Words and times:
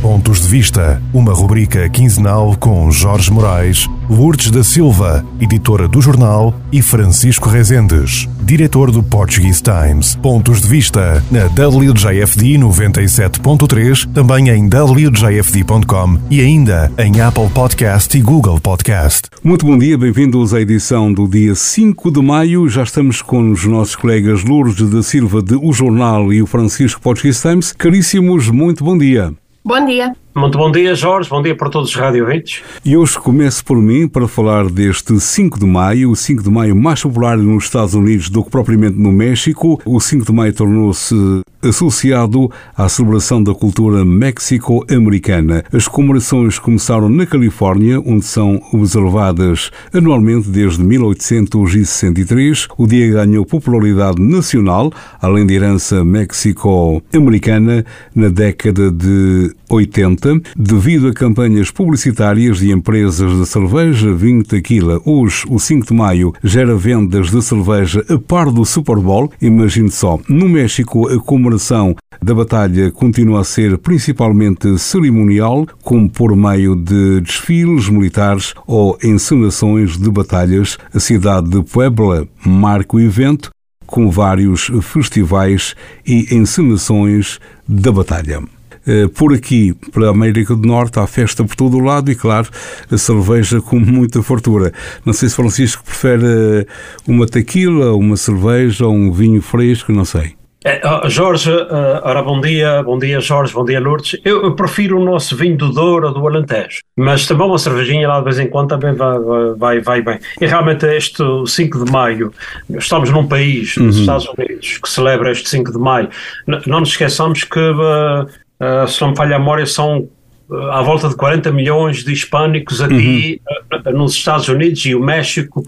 Pontos 0.00 0.40
de 0.40 0.48
Vista, 0.48 1.00
uma 1.12 1.34
rubrica 1.34 1.86
quinzenal 1.90 2.56
com 2.56 2.90
Jorge 2.90 3.30
Moraes, 3.30 3.86
Lourdes 4.08 4.50
da 4.50 4.64
Silva, 4.64 5.22
editora 5.38 5.86
do 5.86 6.00
jornal, 6.00 6.54
e 6.72 6.80
Francisco 6.80 7.50
Rezendes, 7.50 8.26
diretor 8.42 8.90
do 8.90 9.02
Portuguese 9.02 9.62
Times. 9.62 10.14
Pontos 10.16 10.62
de 10.62 10.68
Vista 10.68 11.22
na 11.30 11.44
WJFD 11.44 12.56
97.3, 12.58 14.10
também 14.14 14.48
em 14.48 14.66
WJFD.com 14.68 16.18
e 16.30 16.40
ainda 16.40 16.90
em 16.96 17.20
Apple 17.20 17.50
Podcast 17.50 18.16
e 18.16 18.22
Google 18.22 18.58
Podcast. 18.58 19.28
Muito 19.44 19.66
bom 19.66 19.76
dia, 19.76 19.98
bem-vindos 19.98 20.54
à 20.54 20.62
edição 20.62 21.12
do 21.12 21.28
dia 21.28 21.54
5 21.54 22.10
de 22.10 22.22
maio. 22.22 22.66
Já 22.70 22.84
estamos 22.84 23.20
com 23.20 23.50
os 23.50 23.66
nossos 23.66 23.96
colegas 23.96 24.44
Lourdes 24.44 24.88
da 24.88 25.02
Silva 25.02 25.42
de 25.42 25.56
O 25.56 25.74
Jornal 25.74 26.32
e 26.32 26.40
o 26.40 26.46
Francisco 26.46 27.02
Portuguese 27.02 27.42
Times. 27.42 27.72
Caríssimos, 27.72 28.48
muito 28.48 28.82
bom 28.82 28.96
dia. 28.96 29.34
Bom 29.64 29.84
dia. 29.84 30.19
Muito 30.34 30.56
bom 30.56 30.70
dia, 30.70 30.94
Jorge. 30.94 31.28
Bom 31.28 31.42
dia 31.42 31.56
para 31.56 31.68
todos 31.68 31.90
os 31.90 31.96
radiovintes. 31.96 32.62
E 32.84 32.96
hoje 32.96 33.18
começo 33.18 33.64
por 33.64 33.76
mim 33.76 34.06
para 34.06 34.28
falar 34.28 34.70
deste 34.70 35.18
5 35.18 35.58
de 35.58 35.66
maio, 35.66 36.10
o 36.10 36.16
5 36.16 36.44
de 36.44 36.50
maio 36.50 36.76
mais 36.76 37.02
popular 37.02 37.36
nos 37.36 37.64
Estados 37.64 37.94
Unidos 37.94 38.30
do 38.30 38.44
que 38.44 38.50
propriamente 38.50 38.96
no 38.96 39.10
México. 39.10 39.80
O 39.84 39.98
5 39.98 40.24
de 40.24 40.32
maio 40.32 40.54
tornou-se 40.54 41.42
associado 41.62 42.50
à 42.76 42.88
celebração 42.88 43.42
da 43.42 43.52
cultura 43.52 44.04
méxico-americana. 44.04 45.64
As 45.72 45.88
comemorações 45.88 46.58
começaram 46.58 47.08
na 47.08 47.26
Califórnia, 47.26 48.00
onde 48.00 48.24
são 48.24 48.62
observadas 48.72 49.70
anualmente 49.92 50.48
desde 50.48 50.82
1863. 50.82 52.68
O 52.78 52.86
dia 52.86 53.10
ganhou 53.12 53.44
popularidade 53.44 54.22
nacional, 54.22 54.92
além 55.20 55.44
de 55.44 55.54
herança 55.54 56.04
méxico-americana, 56.04 57.84
na 58.14 58.28
década 58.28 58.90
de 58.90 59.54
80, 59.68 60.19
devido 60.56 61.08
a 61.08 61.12
campanhas 61.12 61.70
publicitárias 61.70 62.58
de 62.58 62.70
empresas 62.70 63.38
de 63.38 63.46
cerveja, 63.46 64.12
vinho, 64.12 64.44
tequila. 64.44 65.00
Hoje, 65.04 65.44
o 65.48 65.58
5 65.58 65.86
de 65.86 65.94
maio, 65.94 66.32
gera 66.42 66.76
vendas 66.76 67.30
de 67.30 67.42
cerveja 67.42 68.04
a 68.08 68.18
par 68.18 68.50
do 68.50 68.64
Super 68.64 68.96
Bowl. 68.96 69.30
Imagine 69.40 69.90
só, 69.90 70.18
no 70.28 70.48
México, 70.48 71.08
a 71.08 71.18
comemoração 71.20 71.96
da 72.22 72.34
batalha 72.34 72.90
continua 72.90 73.40
a 73.40 73.44
ser 73.44 73.78
principalmente 73.78 74.78
cerimonial, 74.78 75.66
como 75.82 76.08
por 76.08 76.36
meio 76.36 76.76
de 76.76 77.20
desfiles 77.20 77.88
militares 77.88 78.54
ou 78.66 78.98
encenações 79.02 79.96
de 79.96 80.10
batalhas. 80.10 80.76
A 80.94 81.00
cidade 81.00 81.48
de 81.48 81.62
Puebla 81.62 82.28
marca 82.44 82.96
o 82.96 83.00
evento 83.00 83.50
com 83.86 84.08
vários 84.10 84.70
festivais 84.82 85.74
e 86.06 86.34
encenações 86.34 87.40
da 87.68 87.90
batalha. 87.90 88.59
Eh, 88.86 89.08
por 89.08 89.34
aqui, 89.34 89.74
pela 89.92 90.10
América 90.10 90.54
do 90.54 90.66
Norte, 90.66 90.98
há 90.98 91.06
festa 91.06 91.44
por 91.44 91.54
todo 91.54 91.76
o 91.76 91.80
lado 91.80 92.10
e, 92.10 92.14
claro, 92.14 92.48
a 92.90 92.96
cerveja 92.96 93.60
com 93.60 93.78
muita 93.78 94.22
fartura. 94.22 94.72
Não 95.04 95.12
sei 95.12 95.28
se 95.28 95.36
Francisco 95.36 95.84
prefere 95.84 96.24
eh, 96.24 96.66
uma 97.06 97.26
tequila, 97.26 97.94
uma 97.94 98.16
cerveja 98.16 98.86
ou 98.86 98.94
um 98.94 99.12
vinho 99.12 99.42
fresco, 99.42 99.92
não 99.92 100.04
sei. 100.04 100.40
É, 100.62 100.78
Jorge, 101.08 101.50
uh, 101.50 102.02
ora 102.02 102.22
bom 102.22 102.38
dia, 102.38 102.82
bom 102.82 102.98
dia 102.98 103.18
Jorge, 103.18 103.54
bom 103.54 103.64
dia 103.64 103.80
Lourdes. 103.80 104.20
Eu, 104.22 104.42
eu, 104.42 104.54
prefiro 104.54 105.00
o 105.00 105.04
nosso 105.04 105.34
vinho 105.34 105.56
do 105.56 105.72
Douro 105.72 106.08
ou 106.08 106.12
do 106.12 106.26
Alentejo, 106.28 106.82
mas 106.94 107.26
também 107.26 107.46
uma 107.46 107.56
cervejinha 107.56 108.06
lá 108.06 108.18
de 108.18 108.24
vez 108.24 108.38
em 108.38 108.46
quando 108.46 108.68
também 108.68 108.92
vai, 108.92 109.18
vai, 109.56 109.80
vai 109.80 110.02
bem. 110.02 110.18
E 110.38 110.44
realmente 110.44 110.84
este 110.84 111.22
5 111.46 111.86
de 111.86 111.90
maio, 111.90 112.30
estamos 112.68 113.08
num 113.08 113.26
país, 113.26 113.74
nos 113.78 113.96
uhum. 113.96 114.00
Estados 114.02 114.28
Unidos, 114.36 114.76
que 114.76 114.90
celebra 114.90 115.32
este 115.32 115.48
5 115.48 115.72
de 115.72 115.78
maio. 115.78 116.10
N 116.46 116.60
não 116.66 116.80
nos 116.80 116.90
esqueçamos 116.90 117.42
que 117.42 117.58
uh, 117.58 118.28
uh, 118.60 118.86
se 118.86 119.00
não 119.00 119.10
me 119.10 119.16
falha 119.16 119.36
a 119.36 119.38
memória, 119.38 119.66
são 119.66 120.08
uh, 120.48 120.56
à 120.70 120.82
volta 120.82 121.08
de 121.08 121.16
40 121.16 121.50
milhões 121.52 122.04
de 122.04 122.12
hispânicos 122.12 122.80
aqui 122.80 123.40
uhum. 123.72 123.78
uh, 123.78 123.92
nos 123.96 124.12
Estados 124.12 124.48
Unidos 124.48 124.84
e 124.84 124.94
o 124.94 125.00
México 125.00 125.62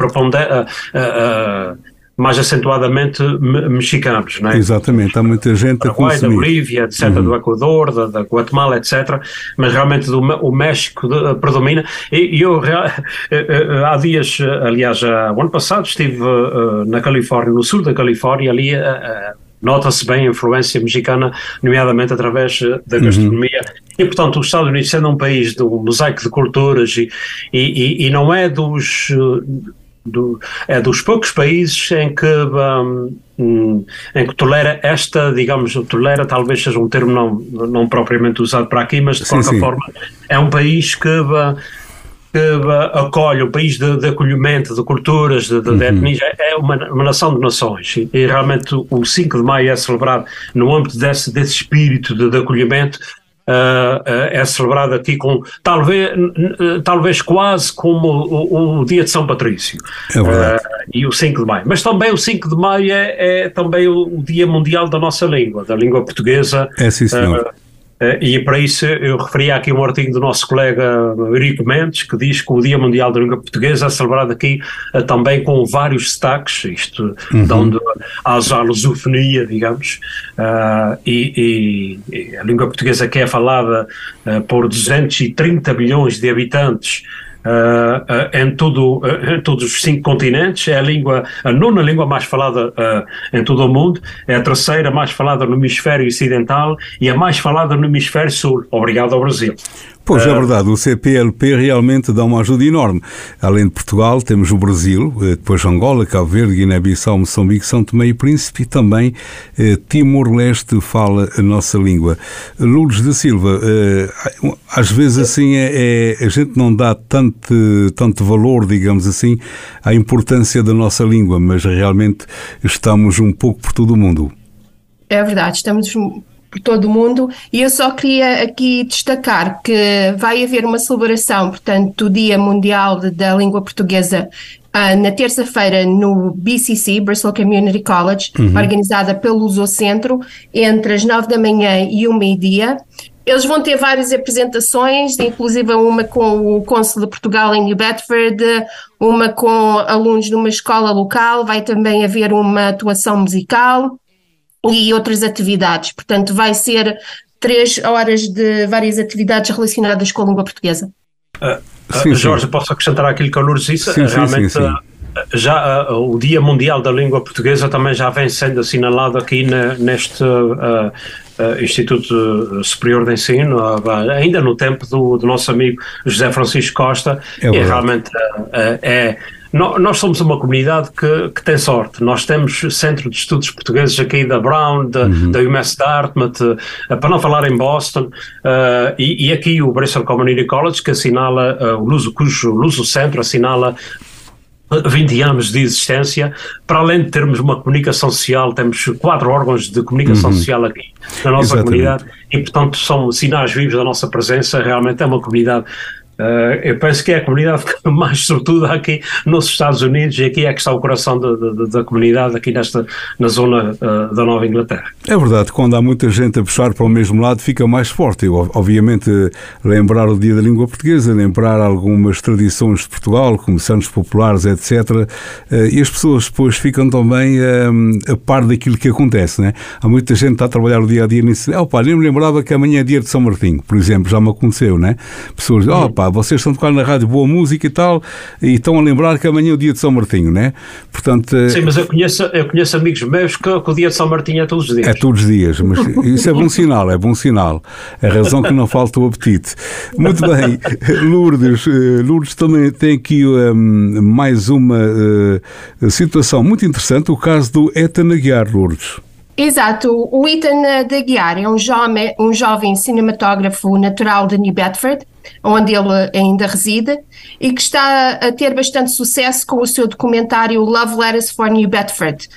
mais 2.15 2.39
acentuadamente 2.39 3.23
mexicanos, 3.41 4.39
não 4.41 4.51
é? 4.51 4.57
Exatamente, 4.57 5.19
há 5.19 5.23
muita 5.23 5.55
gente 5.55 5.79
Paraguai, 5.79 6.11
a 6.11 6.21
consumir. 6.21 6.35
da 6.35 6.41
Bolívia, 6.41 6.85
etc., 6.85 7.05
uhum. 7.05 7.23
do 7.25 7.35
Equador, 7.35 7.91
da, 7.91 8.07
da, 8.07 8.21
Guatemala, 8.21 8.77
etc., 8.77 9.19
mas 9.57 9.73
realmente 9.73 10.07
do, 10.07 10.21
o 10.21 10.53
México 10.53 11.09
de, 11.09 11.35
predomina, 11.37 11.85
e, 12.13 12.37
e 12.37 12.43
eu 12.43 12.61
há 13.87 13.97
dias, 13.97 14.39
aliás, 14.63 15.03
o 15.03 15.41
ano 15.41 15.51
passado 15.51 15.87
estive 15.87 16.19
na 16.87 17.01
Califórnia, 17.01 17.55
no 17.55 17.63
sul 17.63 17.83
da 17.83 17.95
Califórnia, 17.95 18.51
ali 18.51 18.73
nota-se 19.63 20.05
bem 20.05 20.27
a 20.27 20.31
influência 20.31 20.81
mexicana, 20.81 21.33
nomeadamente 21.63 22.13
através 22.13 22.61
eh, 22.61 22.81
da 22.87 22.99
uhum. 22.99 23.05
gastronomia. 23.05 23.61
Uhum. 23.61 23.83
E, 23.99 24.05
portanto, 24.05 24.41
os 24.41 24.47
Estados 24.47 24.69
Unidos, 24.69 24.91
sendo 24.91 25.09
um 25.09 25.17
país 25.17 25.55
do 25.55 25.71
mosaico 25.71 26.21
de 26.21 26.29
culturas 26.29 26.97
e, 26.97 27.09
e, 27.53 28.07
e 28.07 28.11
não 28.11 28.35
é 28.35 28.49
dos. 28.49 29.09
Eh, 29.11 29.73
do, 30.05 30.41
é 30.67 30.81
dos 30.81 31.01
poucos 31.01 31.31
países 31.31 31.91
em 31.93 32.13
que, 32.13 32.27
um, 33.39 33.85
em 34.15 34.27
que 34.27 34.35
tolera 34.35 34.81
esta, 34.83 35.33
digamos, 35.33 35.75
tolera 35.89 36.27
talvez 36.27 36.63
seja 36.63 36.79
um 36.79 36.89
termo 36.89 37.13
não, 37.13 37.67
não 37.69 37.89
propriamente 37.89 38.43
usado 38.43 38.67
para 38.67 38.81
aqui, 38.81 39.01
mas 39.01 39.19
de 39.19 39.25
sim, 39.25 39.37
qualquer 39.37 39.51
sim. 39.51 39.61
forma 39.61 39.85
é 40.29 40.39
um 40.39 40.51
país 40.51 40.95
que 40.95 41.09
que 42.33 42.39
acolhe 42.95 43.43
o 43.43 43.51
país 43.51 43.79
de, 43.79 43.99
de 43.99 44.09
acolhimento 44.09 44.75
de 44.75 44.83
culturas, 44.83 45.45
de, 45.45 45.61
de, 45.61 45.69
uhum. 45.69 45.79
de 45.79 45.85
etnias, 45.85 46.21
é 46.41 46.57
uma, 46.57 46.77
uma, 46.89 47.05
nação 47.05 47.35
de 47.35 47.41
nações. 47.41 47.97
E, 47.97 48.09
e, 48.13 48.27
realmente 48.27 48.75
o 48.91 49.05
5 49.05 49.37
de 49.37 49.43
maio 49.43 49.71
é 49.71 49.77
celebrado 49.77 50.25
no 50.55 50.75
âmbito 50.75 50.99
desse, 50.99 51.33
desse 51.33 51.53
espírito 51.53 52.15
de, 52.15 52.31
de 52.31 52.39
acolhimento. 52.39 52.99
Uh, 53.43 53.99
uh, 53.99 54.29
é 54.31 54.45
celebrado 54.45 54.95
aqui 54.95 55.17
com 55.17 55.43
talvez, 55.65 56.11
talvez 56.85 57.21
quase 57.21 57.73
como 57.73 58.07
o, 58.07 58.83
o, 58.83 58.85
dia 58.85 59.03
de 59.03 59.11
São 59.11 59.27
Patrício 59.27 59.81
é 60.15 60.21
uh, 60.21 60.61
e 60.95 61.05
o 61.05 61.11
5 61.11 61.41
de 61.41 61.47
maio. 61.47 61.65
Mas 61.67 61.83
também 61.83 62.13
o 62.13 62.17
5 62.17 62.49
de 62.49 62.55
maio 62.55 62.93
é, 62.93 63.17
é 63.43 63.49
também 63.49 63.89
o, 63.89 64.19
o, 64.19 64.23
dia 64.23 64.47
mundial 64.47 64.89
da 64.89 64.97
nossa 64.97 65.27
língua, 65.27 65.65
da 65.65 65.75
língua 65.75 66.05
portuguesa. 66.05 66.69
É 66.79 66.89
sim, 66.89 67.09
senhor 67.09 67.49
eh, 67.49 67.62
e 68.21 68.39
para 68.39 68.59
isso 68.59 68.87
eu 68.87 69.17
referia 69.17 69.57
aqui 69.57 69.73
um 69.73 69.83
artigo 69.85 70.13
do 70.13 70.21
nosso 70.21 70.47
colega 70.47 70.83
Eurico 71.17 71.65
Mendes, 71.65 72.03
que 72.03 72.17
diz 72.17 72.41
que 72.41 72.53
o 72.53 72.61
Dia 72.61 72.79
Mundial 72.79 73.13
da 73.13 73.21
Língua 73.21 73.37
Portuguesa 73.37 73.87
é 73.87 73.91
celebrado 73.91 74.33
aqui 74.33 74.61
eh, 74.93 75.03
também 75.03 75.43
com 75.45 75.65
vários 75.65 76.05
destaques, 76.05 76.65
isto 76.65 77.15
uhum. 77.33 77.47
dando 77.47 77.81
às 78.25 78.53
a 78.53 78.61
lusofonia, 78.63 79.47
digamos, 79.47 80.01
uh, 80.39 80.99
e, 81.07 81.99
e, 82.13 82.37
a 82.37 82.43
língua 82.43 82.67
portuguesa 82.67 83.09
que 83.09 83.19
é 83.19 83.27
falada 83.27 83.87
uh, 84.27 84.41
por 84.43 84.69
230 84.69 85.73
milhões 85.75 86.21
de 86.21 86.29
habitantes 86.29 87.05
Uh, 87.45 88.37
em, 88.37 88.55
tudo, 88.55 88.99
uh, 88.99 89.35
em 89.35 89.41
todos 89.41 89.65
os 89.65 89.83
cinco 89.83 90.03
continentes, 90.03 90.69
é 90.69 90.79
a 90.79 90.83
língua, 90.83 91.25
a 91.43 91.53
nona 91.53 91.83
língua 91.83 92.07
mais 92.07 92.25
falada 92.25 92.73
em 93.33 93.43
todo 93.43 93.65
o 93.65 93.69
mundo, 93.69 94.01
é 94.29 94.37
a 94.37 94.43
terceira 94.43 94.91
mais 94.91 95.11
falada 95.11 95.45
no 95.45 95.55
hemisfério 95.55 96.07
ocidental 96.07 96.77
e 97.01 97.09
a 97.09 97.15
mais 97.15 97.39
falada 97.39 97.77
no 97.77 97.85
hemisfério 97.85 98.31
sul. 98.31 98.65
Obrigado 98.71 99.15
ao 99.15 99.21
Brasil. 99.21 99.55
Pois 100.05 100.27
é 100.27 100.35
verdade, 100.35 100.69
o 100.69 100.77
CPLP 100.77 101.55
realmente 101.55 102.13
dá 102.13 102.25
uma 102.25 102.41
ajuda 102.41 102.65
enorme. 102.65 103.01
Além 103.41 103.67
de 103.67 103.71
Portugal, 103.71 104.21
temos 104.21 104.51
o 104.51 104.59
Brasil, 104.59 105.15
eh, 105.23 105.37
depois 105.37 105.65
Angola, 105.65 106.05
Cabo 106.05 106.27
Verde, 106.27 106.57
Guiné-Bissau, 106.57 107.19
Moçambique, 107.19 107.65
São 107.65 107.85
Tomé 107.85 108.07
e 108.07 108.15
Príncipe 108.15 108.63
e 108.63 108.67
também 108.67 109.15
eh, 109.57 109.79
Timor-Leste 109.89 110.81
fala 110.81 111.29
a 111.39 111.43
nossa 111.43 111.79
língua. 111.79 112.19
Lourdes 112.59 113.01
da 113.03 113.13
Silva, 113.13 113.61
eh, 113.63 114.13
às 114.75 114.91
vezes 114.91 115.19
assim 115.19 115.55
é, 115.55 116.17
é, 116.21 116.25
a 116.25 116.29
gente 116.29 116.57
não 116.57 116.75
dá 116.75 116.97
tanto, 116.97 117.55
tanto 117.95 118.25
valor, 118.25 118.67
digamos 118.67 119.07
assim, 119.07 119.39
à 119.85 119.95
importância 119.95 120.65
da 120.65 120.75
nossa 120.75 121.05
língua, 121.05 121.39
mas 121.39 121.65
realmente 121.65 122.27
estamos 122.65 123.21
um 123.21 123.33
pouco 123.33 123.61
por 123.61 123.73
todo 123.73 123.95
o 123.95 123.97
mundo. 123.97 124.33
É 125.09 125.23
verdade, 125.23 125.59
estamos 125.59 125.95
por 126.53 126.61
todo 126.61 126.85
o 126.85 126.91
mundo 126.91 127.31
e 127.51 127.63
eu 127.63 127.71
só 127.71 127.91
queria 127.93 128.43
aqui 128.43 128.85
destacar 128.85 129.63
que 129.63 130.15
vai 130.19 130.45
haver 130.45 130.67
uma 130.67 130.79
celebração, 130.79 131.49
portanto, 131.49 132.05
do 132.05 132.11
Dia 132.11 132.37
Mundial 132.37 133.01
da 133.01 133.35
Língua 133.35 133.63
Portuguesa 133.63 134.29
uh, 134.69 135.01
na 135.01 135.11
terça-feira 135.11 135.87
no 135.87 136.33
BCC, 136.37 137.01
Bristol 137.01 137.33
Community 137.33 137.81
College, 137.81 138.33
uhum. 138.39 138.55
organizada 138.55 139.15
pelo 139.15 139.39
Lusocentro, 139.39 140.21
entre 140.53 140.93
as 140.93 141.05
nove 141.05 141.27
da 141.27 141.39
manhã 141.39 141.89
e 141.91 142.07
o 142.07 142.13
meio-dia. 142.13 142.77
Eles 143.25 143.47
vão 143.47 143.63
ter 143.63 143.77
várias 143.77 144.13
apresentações, 144.13 145.19
inclusive 145.19 145.73
uma 145.73 146.05
com 146.05 146.57
o 146.57 146.63
Cônsul 146.65 147.03
de 147.03 147.09
Portugal 147.09 147.55
em 147.55 147.65
New 147.65 147.77
Bedford, 147.77 148.45
uma 149.01 149.31
com 149.31 149.79
alunos 149.79 150.27
de 150.27 150.35
uma 150.35 150.49
escola 150.49 150.91
local, 150.91 151.47
vai 151.47 151.63
também 151.63 152.05
haver 152.05 152.33
uma 152.33 152.69
atuação 152.69 153.17
musical 153.17 153.97
e 154.71 154.93
outras 154.93 155.23
atividades. 155.23 155.93
Portanto, 155.93 156.35
vai 156.35 156.55
ser 156.55 156.97
três 157.41 157.83
horas 157.83 158.29
de 158.29 158.67
várias 158.67 158.99
atividades 158.99 159.51
relacionadas 159.51 160.13
com 160.13 160.23
a 160.23 160.27
língua 160.27 160.45
portuguesa. 160.45 160.91
Uh, 161.41 161.57
uh, 161.57 161.99
sim, 161.99 162.15
Jorge, 162.15 162.45
sim. 162.45 162.51
posso 162.51 162.73
acrescentar 162.73 163.05
aquilo 163.07 163.31
que 163.31 163.39
a 163.39 163.43
Lourdes 163.43 163.67
disse? 163.67 163.93
Sim, 163.93 164.07
Realmente, 164.07 164.53
sim, 164.53 164.61
já 165.35 165.91
uh, 165.91 166.15
o 166.15 166.19
Dia 166.19 166.41
Mundial 166.41 166.81
da 166.81 166.91
Língua 166.91 167.23
Portuguesa 167.23 167.69
também 167.69 167.95
já 167.95 168.11
vem 168.11 168.29
sendo 168.29 168.61
assinalado 168.61 169.19
aqui 169.19 169.45
na, 169.45 169.75
neste 169.75 170.23
uh, 170.25 170.89
uh, 170.89 171.63
Instituto 171.63 172.65
Superior 172.65 173.05
de 173.05 173.13
Ensino, 173.13 173.59
ainda 174.11 174.41
no 174.41 174.57
tempo 174.57 174.87
do, 174.87 175.19
do, 175.19 175.27
nosso 175.27 175.51
amigo 175.51 175.83
José 176.07 176.33
Francisco 176.33 176.83
Costa, 176.83 177.21
é 177.41 177.49
e 177.49 177.59
realmente 177.59 178.11
é 178.83 179.19
nós 179.53 179.99
somos 179.99 180.21
uma 180.21 180.39
comunidade 180.39 180.91
que, 180.93 181.29
que, 181.29 181.45
tem 181.45 181.59
sorte. 181.59 182.03
Nós 182.03 182.25
temos 182.25 182.65
Centro 182.71 183.11
de 183.11 183.17
Estudos 183.17 183.51
Portugueses 183.51 183.99
aqui 184.01 184.25
da 184.25 184.41
Brown, 184.41 184.89
da, 184.89 185.05
uhum. 185.05 185.31
da 185.31 185.41
UMass 185.41 185.77
Dartmouth, 185.77 186.41
uh, 186.41 186.97
para 186.97 187.11
não 187.11 187.21
falar 187.21 187.47
em 187.51 187.57
Boston, 187.57 188.05
uh, 188.05 188.95
e, 188.99 189.29
e, 189.29 189.33
aqui 189.33 189.61
o 189.61 189.71
Bristol 189.71 190.05
Community 190.05 190.47
College, 190.47 190.83
que 190.83 190.91
assinala, 190.91 191.59
uh, 191.61 191.83
o 191.83 191.85
Luso, 191.85 192.13
cujo 192.15 192.51
Luso 192.53 192.85
Centro 192.85 193.21
assinala 193.21 193.77
20 194.87 195.21
anos 195.21 195.53
de 195.53 195.61
existência, 195.61 196.33
para 196.67 196.79
além 196.79 197.05
de 197.05 197.11
termos 197.11 197.39
uma 197.39 197.61
comunicação 197.61 198.11
social, 198.11 198.55
temos 198.55 198.85
quatro 198.99 199.31
órgãos 199.31 199.71
de 199.71 199.83
comunicação 199.83 200.31
uhum. 200.31 200.37
social 200.37 200.65
aqui 200.65 200.93
na 201.25 201.31
nossa 201.31 201.55
Exatamente. 201.55 201.65
comunidade 201.65 202.05
e, 202.31 202.39
portanto, 202.39 202.79
são 202.79 203.13
sinais 203.13 203.53
vivos 203.53 203.75
da 203.75 203.85
nossa 203.85 204.09
presença. 204.09 204.63
Realmente 204.63 205.03
é 205.03 205.07
uma 205.07 205.21
comunidade 205.21 205.67
Uh, 206.19 206.61
eu 206.63 206.79
penso 206.79 207.03
que 207.05 207.13
é 207.13 207.17
a 207.17 207.25
comunidade 207.25 207.65
mais 207.85 208.27
sortuda 208.27 208.73
aqui 208.73 209.01
nos 209.25 209.47
Estados 209.47 209.83
Unidos 209.83 210.19
e 210.19 210.25
aqui 210.25 210.47
é 210.47 210.53
que 210.53 210.61
está 210.61 210.73
o 210.73 210.81
coração 210.81 211.19
de, 211.19 211.37
de, 211.37 211.71
da 211.71 211.83
comunidade 211.83 212.37
aqui 212.37 212.53
nesta 212.53 212.87
na 213.19 213.29
zona 213.29 213.73
uh, 213.73 214.15
da 214.15 214.25
Nova 214.25 214.47
Inglaterra. 214.47 214.91
É 215.09 215.17
verdade, 215.17 215.51
quando 215.51 215.75
há 215.75 215.83
muita 215.83 216.09
gente 216.11 216.39
a 216.39 216.45
puxar 216.45 216.73
para 216.73 216.87
o 216.87 216.89
mesmo 216.89 217.21
lado 217.21 217.43
fica 217.43 217.67
mais 217.67 217.91
forte. 217.91 218.27
Eu, 218.27 218.49
obviamente 218.55 219.11
lembrar 219.65 220.09
o 220.09 220.17
Dia 220.17 220.37
da 220.37 220.41
Língua 220.41 220.69
Portuguesa, 220.69 221.13
lembrar 221.13 221.61
algumas 221.61 222.23
tradições 222.23 222.83
de 222.83 222.89
Portugal, 222.89 223.37
como 223.37 223.59
santos 223.59 223.89
populares, 223.89 224.45
etc. 224.45 224.91
Uh, 224.91 225.07
e 225.73 225.81
as 225.81 225.91
pessoas 225.91 226.27
depois 226.27 226.57
ficam 226.57 226.89
também 226.89 227.39
a 228.09 228.17
par 228.17 228.47
daquilo 228.47 228.79
que 228.79 228.89
acontece, 228.89 229.41
né? 229.41 229.55
Há 229.81 229.89
muita 229.89 230.15
gente 230.15 230.29
que 230.29 230.35
está 230.35 230.45
a 230.45 230.49
trabalhar 230.49 230.81
o 230.81 230.87
dia 230.87 231.03
a 231.03 231.07
dia 231.09 231.21
nisso. 231.21 231.51
Oh, 231.51 231.67
pá, 231.67 231.83
nem 231.83 231.97
me 231.97 232.05
lembrava 232.05 232.41
que 232.45 232.55
amanhã 232.55 232.81
é 232.81 232.85
dia 232.85 233.01
de 233.01 233.09
São 233.09 233.21
Martinho, 233.21 233.61
por 233.61 233.77
exemplo, 233.77 234.09
já 234.09 234.21
me 234.21 234.31
aconteceu, 234.31 234.79
né? 234.79 234.95
Pessoas, 235.35 235.67
oh, 235.67 235.91
pá, 235.91 236.11
vocês 236.11 236.41
estão 236.41 236.55
tocando 236.55 236.77
na 236.77 236.85
rádio 236.85 237.09
boa 237.09 237.27
música 237.27 237.67
e 237.67 237.71
tal, 237.71 238.01
e 238.41 238.55
estão 238.55 238.79
a 238.79 238.81
lembrar 238.81 239.19
que 239.19 239.27
amanhã 239.27 239.51
é 239.51 239.55
o 239.55 239.57
dia 239.57 239.73
de 239.73 239.81
São 239.81 239.91
Martinho, 239.91 240.31
né? 240.31 240.53
Portanto, 240.93 241.37
eh, 241.37 241.49
Sim, 241.49 241.63
mas 241.63 241.77
eu 241.77 241.87
conheço, 241.87 242.23
eu 242.23 242.49
conheço 242.49 242.77
amigos 242.77 243.03
meus 243.03 243.37
que, 243.37 243.61
que 243.61 243.71
o 243.71 243.75
dia 243.75 243.89
de 243.89 243.95
São 243.95 244.09
Martinho 244.09 244.45
é 244.45 244.47
todos 244.47 244.69
os 244.69 244.77
dias. 244.77 244.87
É 244.87 244.92
todos 244.95 245.23
os 245.23 245.27
dias, 245.27 245.61
mas 245.61 245.79
isso 246.05 246.29
é 246.29 246.33
bom 246.33 246.49
sinal, 246.49 246.91
é 246.91 246.99
bom 246.99 247.15
sinal. 247.15 247.63
A 248.03 248.09
razão 248.09 248.43
que 248.43 248.53
não 248.53 248.67
falta 248.67 249.01
o 249.01 249.07
apetite. 249.07 249.55
Muito 249.97 250.23
bem, 250.23 250.59
Lourdes, 251.03 251.67
eh, 251.67 252.03
Lourdes 252.03 252.35
também 252.35 252.71
tem 252.71 252.97
aqui 252.97 253.27
um, 253.27 254.03
mais 254.03 254.49
uma 254.49 254.79
uh, 254.79 255.91
situação 255.91 256.43
muito 256.43 256.65
interessante, 256.65 257.11
o 257.11 257.17
caso 257.17 257.53
do 257.53 257.73
Ethan 257.75 258.13
Aguiar, 258.13 258.49
Lourdes. 258.53 259.01
Exato, 259.37 260.09
o 260.13 260.29
Ethan 260.29 260.85
de 260.87 260.95
Aguiar 260.95 261.39
é 261.39 261.49
um 261.49 261.57
jovem, 261.57 262.15
um 262.19 262.35
jovem 262.35 262.77
cinematógrafo 262.77 263.79
natural 263.79 264.27
de 264.27 264.37
New 264.37 264.53
Bedford, 264.53 265.07
onde 265.43 265.75
ele 265.75 266.11
ainda 266.15 266.47
reside, 266.47 266.99
e 267.41 267.53
que 267.53 267.61
está 267.61 268.11
a 268.13 268.31
ter 268.33 268.55
bastante 268.55 268.91
sucesso 268.91 269.47
com 269.47 269.57
o 269.63 269.67
seu 269.67 269.89
documentário 269.89 270.61
Love 270.61 270.97
Letters 270.97 271.31
for 271.31 271.51
New 271.51 271.69
Bedford, 271.69 272.29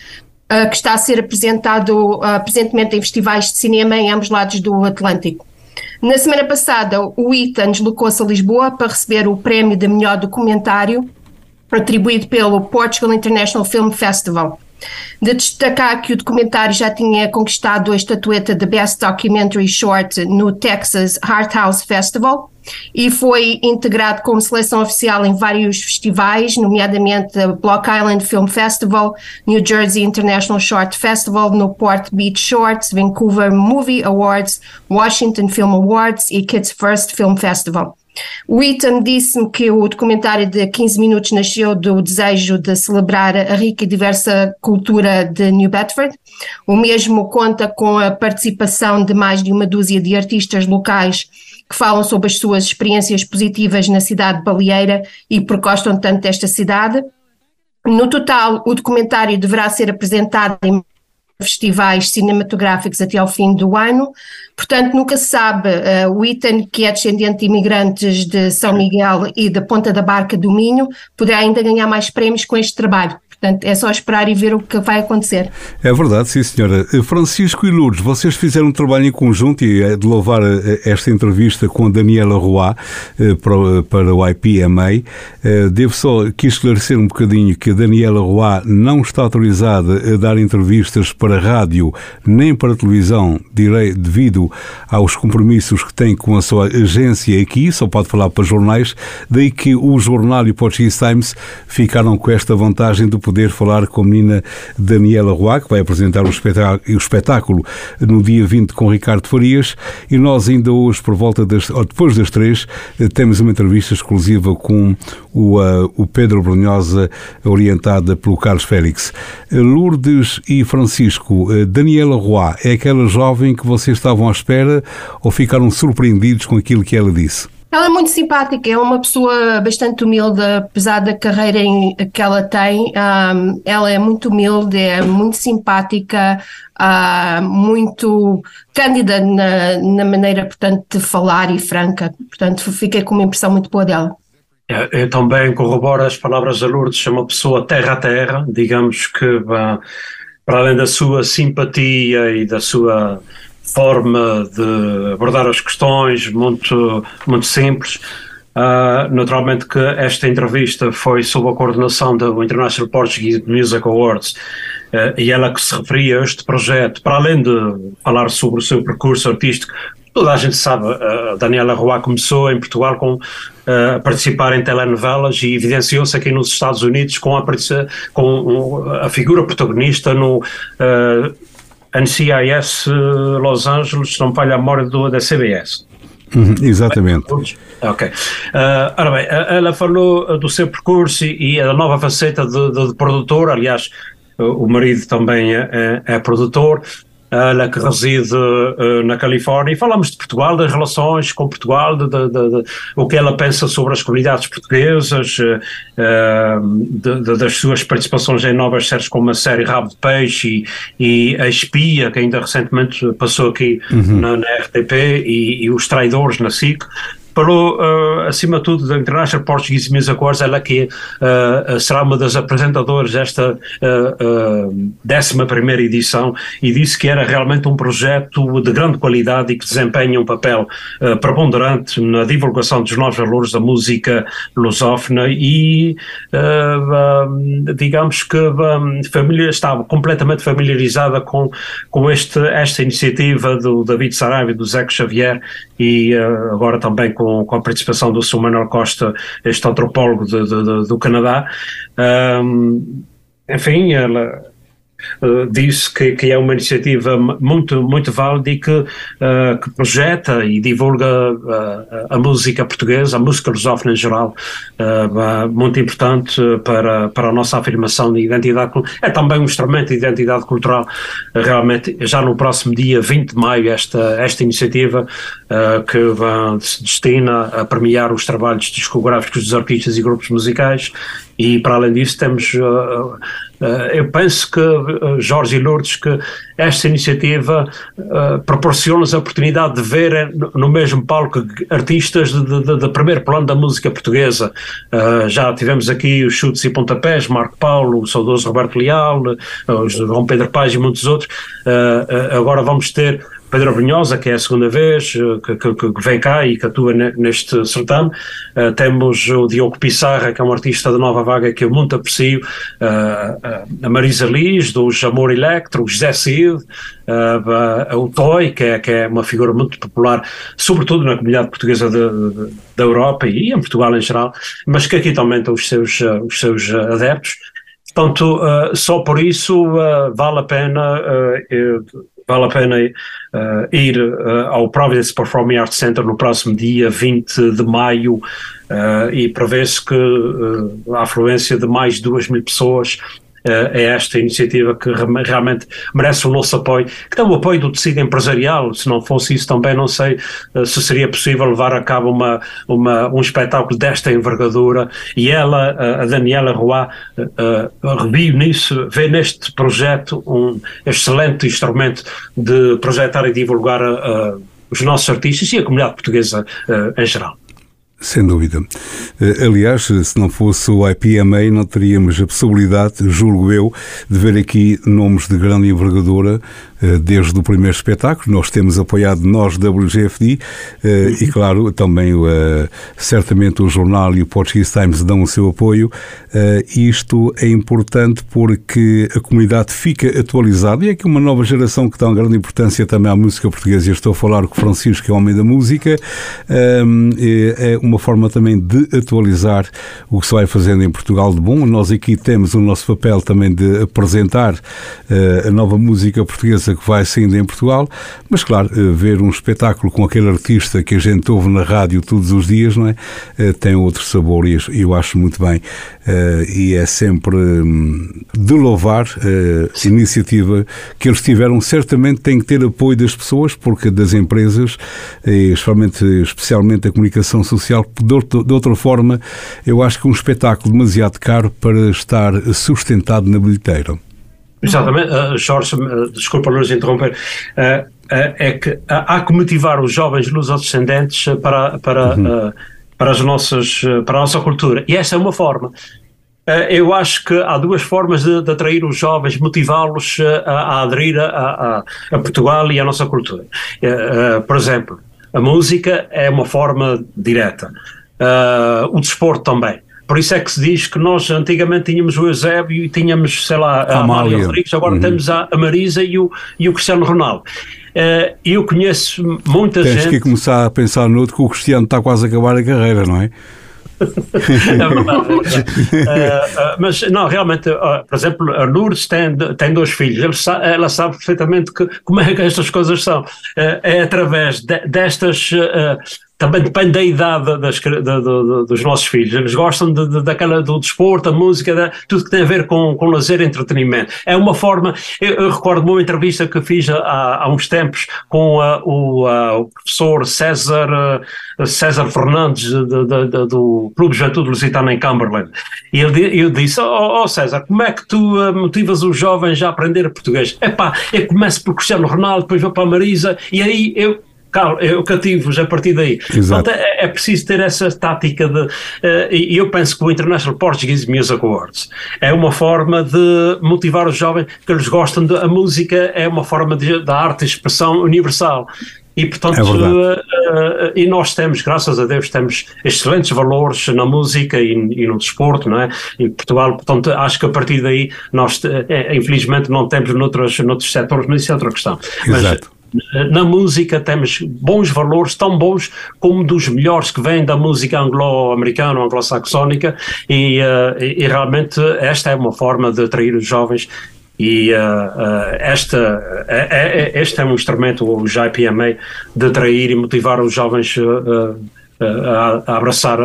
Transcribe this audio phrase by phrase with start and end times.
[0.51, 4.59] uh, que está a ser apresentado uh, presentemente em festivais de cinema em ambos lados
[4.59, 5.45] do Atlântico.
[6.01, 11.09] Na semana passada, o Ethan deslocou-se a Lisboa para receber o prémio de melhor documentário
[11.71, 14.59] atribuído pelo Portugal International Film Festival.
[15.21, 20.51] De destacar que o documentário já tinha conquistado a estatueta de Best Documentary Short no
[20.51, 22.51] Texas Art House Festival
[22.93, 29.15] e foi integrado como seleção oficial em vários festivais, nomeadamente a Block Island Film Festival,
[29.45, 36.41] New Jersey International Short Festival, Newport Beach Shorts, Vancouver Movie Awards, Washington Film Awards e
[36.43, 37.97] Kids First Film Festival.
[38.47, 43.55] O Ethan disse-me que o documentário de 15 minutos nasceu do desejo de celebrar a
[43.55, 46.17] rica e diversa cultura de New Bedford.
[46.67, 51.25] O mesmo conta com a participação de mais de uma dúzia de artistas locais
[51.69, 56.47] que falam sobre as suas experiências positivas na cidade baleeira e porque gostam tanto desta
[56.47, 57.03] cidade.
[57.85, 60.83] No total, o documentário deverá ser apresentado em
[61.41, 64.11] festivais cinematográficos até ao fim do ano.
[64.55, 65.69] Portanto, nunca se sabe.
[65.69, 70.01] Uh, o Ethan, que é descendente de imigrantes de São Miguel e da Ponta da
[70.01, 70.87] Barca do Minho,
[71.17, 73.19] poderá ainda ganhar mais prémios com este trabalho.
[73.45, 75.51] Portanto, é só esperar e ver o que vai acontecer.
[75.83, 76.83] É verdade, sim, senhora.
[77.03, 81.11] Francisco e Lourdes, vocês fizeram um trabalho em conjunto e é de louvar eh, esta
[81.11, 82.73] entrevista com a Daniela Roy
[83.19, 83.35] eh,
[83.87, 85.03] para o IPMA.
[85.43, 90.17] Eh, devo só aqui esclarecer um bocadinho que a Daniela Roy não está autorizada a
[90.17, 91.93] dar entrevistas para rádio
[92.25, 94.51] nem para televisão devido
[94.89, 98.95] aos compromissos que tem com a sua agência aqui, só pode falar para jornais,
[99.29, 101.35] daí que o jornal e o Portuguese Times
[101.67, 104.43] ficaram com esta vantagem de poder poder falar com a menina
[104.77, 107.65] Daniela Roa, que vai apresentar o espetáculo
[107.99, 109.75] no dia 20 com Ricardo Farias,
[110.09, 112.65] e nós ainda hoje, por volta das, ou depois das três,
[112.97, 114.95] eh, temos uma entrevista exclusiva com
[115.33, 117.09] o, uh, o Pedro Brunhosa,
[117.43, 119.11] orientada pelo Carlos Félix.
[119.51, 124.81] Eh, Lourdes e Francisco, Daniela Roa é aquela jovem que vocês estavam à espera
[125.21, 127.54] ou ficaram surpreendidos com aquilo que ela disse?
[127.75, 131.59] Ela é muito simpática, é uma pessoa bastante humilde, apesar da carreira
[132.13, 132.93] que ela tem.
[132.95, 136.41] Um, ela é muito humilde, é muito simpática,
[136.79, 138.41] uh, muito
[138.73, 142.15] cândida na, na, maneira, portanto, de falar e franca.
[142.29, 144.15] Portanto, fiquei com uma impressão muito boa dela.
[144.69, 149.07] Eu, eu também corroboro as palavras da Lourdes, é uma pessoa terra a terra, digamos
[149.07, 149.41] que
[150.45, 153.21] para além da sua simpatia e da sua
[153.75, 157.99] forma de abordar as questões muito, muito simples.
[158.55, 164.31] Uh, naturalmente que esta entrevista foi sob a coordenação do International Portuguese Music Awards
[164.93, 167.51] uh, e ela que se referia a este projeto, para além de
[168.01, 169.73] falar sobre o seu percurso artístico,
[170.13, 173.19] toda a gente sabe, a Daniela Roy começou em Portugal com uh,
[173.97, 177.45] a participar em telenovelas e evidenciou-se aqui nos Estados Unidos com a,
[178.13, 180.41] com a figura protagonista no
[182.01, 185.85] NCIS eh, Los Angeles, se não falha a memória do, da CBS.
[186.35, 187.25] Uhum, exatamente.
[187.81, 188.07] Ok.
[188.07, 188.11] Uh,
[188.97, 192.95] ora bem, ela falou do seu percurso e, e a nova faceta de, de, de
[192.95, 193.89] produtor, aliás,
[194.37, 195.69] o marido também é,
[196.07, 196.81] é, é produtor,
[197.35, 202.07] ela que reside uh, na Califórnia, e falamos de Portugal, das relações com Portugal, de,
[202.07, 202.63] de, de
[202.95, 209.07] o que ela pensa sobre as comunidades portuguesas, uh, das suas participações em novas séries
[209.07, 210.63] como a série Rabo de Peixe
[210.99, 214.19] e, e A Espia, que ainda recentemente passou aqui uhum.
[214.19, 214.93] na, na, RTP,
[215.25, 216.83] e, e Os Traidores na SIC
[217.35, 222.17] falou, uh, acima de tudo, da International Portuguese Music Awards, ela que uh, será uma
[222.17, 228.71] das apresentadoras desta uh, décima primeira edição e disse que era realmente um projeto de
[228.71, 230.67] grande qualidade e que desempenha um papel
[231.19, 234.25] preponderante na divulgação dos novos valores da música
[234.55, 235.95] lusófona e
[237.75, 241.51] digamos que a família estava completamente familiarizada com,
[241.89, 245.41] com este, esta iniciativa do David Saraiva e do Zeca Xavier
[245.79, 248.21] e agora também com com, com a participação do.
[248.39, 249.13] Manuel Costa,
[249.43, 251.49] este antropólogo de, de, de, do Canadá.
[251.97, 253.03] Um,
[253.49, 254.43] enfim, ela
[255.21, 258.85] uh, disse que, que, é uma iniciativa muito, muito válida e que, uh,
[259.61, 264.35] que projeta e divulga uh, a música portuguesa, a música lusófona em geral,
[265.51, 268.71] muito importante para, para a nossa afirmação de identidade.
[269.01, 270.87] É também um instrumento de identidade cultural.
[271.33, 275.07] realmente, já no próximo dia 20 de maio, esta, esta iniciativa
[275.87, 280.91] que se destina a premiar os trabalhos discográficos dos artistas e grupos musicais
[281.37, 283.17] e para além disso temos uh,
[283.93, 286.19] eu penso que uh, Jorge e Lourdes que
[286.57, 287.69] esta iniciativa
[288.45, 294.53] proporciona-nos a oportunidade de ver no mesmo palco artistas de primeiro plano da música portuguesa.
[295.27, 299.21] Já tivemos aqui os chutes e pontapés Marco Paulo, o saudoso Roberto Leal
[299.87, 301.29] João Pedro Paz e muitos outros.
[302.31, 306.19] Agora vamos ter Pedro Brunhosa, que é a segunda vez eh, que, que, que vem
[306.19, 308.09] cá e que atua neste certame.
[308.55, 311.95] Uh, temos o Diogo Pissarra, que é um artista de nova vaga que eu muito
[311.95, 316.57] aprecio, uh, a Marisa Liz, do Jamor Electro, o José Cid,
[317.95, 322.83] o Toy, que é, que é uma figura muito popular, sobretudo na comunidade portuguesa da
[322.83, 324.33] Europa e em Portugal em geral,
[324.65, 327.35] mas que aqui também tem os seus, os seus adeptos.
[327.95, 333.97] Portanto, uh, só por isso uh, vale a pena uh, vale a pena uh, ir
[334.01, 339.83] uh, ao Providence Performing Arts Center no próximo dia 20 de maio uh, e prevê-se
[339.83, 339.95] que
[340.93, 342.97] a afluência de mais de 2 mil pessoas
[343.45, 347.99] é esta iniciativa que realmente merece o nosso apoio, que tem o apoio do tecido
[347.99, 350.17] empresarial, se não fosse isso também não sei
[350.65, 356.05] se seria possível levar a cabo uma, uma, um espetáculo desta envergadura e ela, a
[356.05, 356.87] Daniela Roy,
[358.01, 362.03] reviu nisso, vê neste projeto um excelente instrumento
[362.35, 363.81] de projetar e divulgar
[364.69, 366.45] os nossos artistas e a comunidade portuguesa
[366.97, 367.37] em geral.
[368.05, 368.61] Sem dúvida.
[369.19, 373.73] Eh, aliás, se não fosse o IPMA, não teríamos a possibilidade, julgo eu,
[374.07, 376.39] de ver aqui nomes de grande envergadura
[376.74, 378.35] eh, desde o primeiro espetáculo.
[378.35, 380.39] Nós temos apoiado nós, WGFD,
[380.83, 382.13] eh, e claro, também
[382.97, 385.89] certamente o jornal e o Portuguese Times dão o seu apoio.
[386.75, 391.97] Isto é importante porque a comunidade fica atualizada e é aqui uma nova geração que
[391.97, 393.89] dá uma grande importância também à música portuguesa.
[393.89, 395.95] Eu estou a falar com o Francisco, que é o homem da música.
[396.47, 399.69] É uma forma também de atualizar
[400.09, 401.65] o que se vai fazendo em Portugal de bom.
[401.65, 404.55] Nós aqui temos o nosso papel também de apresentar
[405.45, 407.89] a nova música portuguesa que vai saindo em Portugal,
[408.29, 412.01] mas claro, eh, ver um espetáculo com aquele artista que a gente ouve na rádio
[412.01, 412.95] todos os dias, não é?
[413.37, 415.61] Eh, tem outro sabor e eu acho muito bem.
[416.07, 420.65] Eh, e é sempre hum, de louvar a iniciativa
[420.99, 421.59] que eles tiveram.
[421.61, 424.77] Certamente tem que ter apoio das pessoas, porque das empresas,
[425.25, 429.19] especialmente, especialmente a comunicação social, de outra forma,
[429.65, 433.97] eu acho que um espetáculo demasiado caro para estar sustentado na bilheteira.
[434.61, 440.29] Exatamente, uh, Jorge, uh, desculpa nos interromper, uh, é que há que motivar os jovens
[440.29, 442.53] lusodescendentes para, para, uhum.
[442.97, 444.85] para, as nossas, para a nossa cultura.
[444.87, 445.71] E essa é uma forma.
[446.69, 451.19] Eu acho que há duas formas de, de atrair os jovens, motivá-los a, a, aderir
[451.19, 453.45] a, a, a, Portugal e à nossa cultura.
[454.45, 454.99] Por exemplo,
[455.33, 457.71] a música é uma forma direta,
[458.91, 459.81] o desporto também.
[460.07, 463.57] Por isso é que se diz que nós antigamente tínhamos o Eusébio e tínhamos, sei
[463.57, 464.99] lá, a Amália Rodrigues, agora uhum.
[464.99, 467.43] temos a, a, Marisa e o, e o Cristiano Ronaldo.
[467.95, 470.03] Uh, eu conheço muita Tens gente.
[470.03, 472.63] Tens que começar a pensar no outro que o Cristiano está quase a acabar a
[472.63, 473.31] carreira, não é?
[474.01, 475.33] é verdade.
[475.33, 481.73] uh, mas, não, realmente, por exemplo, a Lourdes tem, tem dois filhos, ela sabe perfeitamente
[481.73, 483.25] que, como é que estas coisas são.
[483.55, 485.49] é através de, destas
[486.37, 487.79] também depende da idade das,
[488.67, 489.33] dos nossos filhos.
[489.33, 492.95] Eles gostam de, de, daquela, do desporto, da música, tudo que tem a ver com,
[492.95, 494.13] com lazer e entretenimento.
[494.25, 494.93] É uma forma.
[495.21, 499.61] Eu, eu recordo uma entrevista que fiz há, há uns tempos com uh, o, uh,
[499.61, 501.21] o, professor César,
[501.59, 505.49] uh, César Fernandes, de, de, do Clube Juventude Lusitana em Cumberland.
[505.93, 508.19] E ele, eu disse: oh, oh, César, como é que tu
[508.53, 510.57] motivas os jovens a aprender português?
[510.61, 514.21] Epá, eu começo por Cristiano Ronaldo, depois vou para a Marisa, e aí eu
[514.79, 516.17] eu cativo-vos a partir daí.
[516.17, 518.61] Portanto, é, é, preciso ter essa tática de.
[518.61, 518.69] Uh,
[519.31, 521.89] e eu penso que o International Portuguese Music Awards
[522.21, 526.75] é uma forma de motivar os jovens que eles gostam da música, é uma forma
[526.75, 528.67] de, da arte e expressão universal.
[529.17, 534.05] E portanto, é uh, uh, e nós temos, graças a Deus, temos excelentes valores na
[534.05, 535.89] música e, e, no desporto, não é?
[536.19, 538.61] Em Portugal, portanto, acho que a partir daí nós,
[539.13, 541.97] infelizmente, não temos noutros, noutros setores, mas isso é outra questão.
[542.27, 542.69] Exato.
[542.69, 542.74] Mas,
[543.31, 548.99] na música temos bons valores, tão bons como dos melhores que vêm da música anglo-americana,
[548.99, 549.95] anglo-saxónica,
[550.29, 553.87] e, uh, e, realmente esta é uma forma de atrair os jovens
[554.37, 558.97] e uh, uh, esta, é, este é um instrumento, o JPMA,
[559.35, 560.95] de atrair e motivar os jovens
[561.99, 563.19] a, abraçar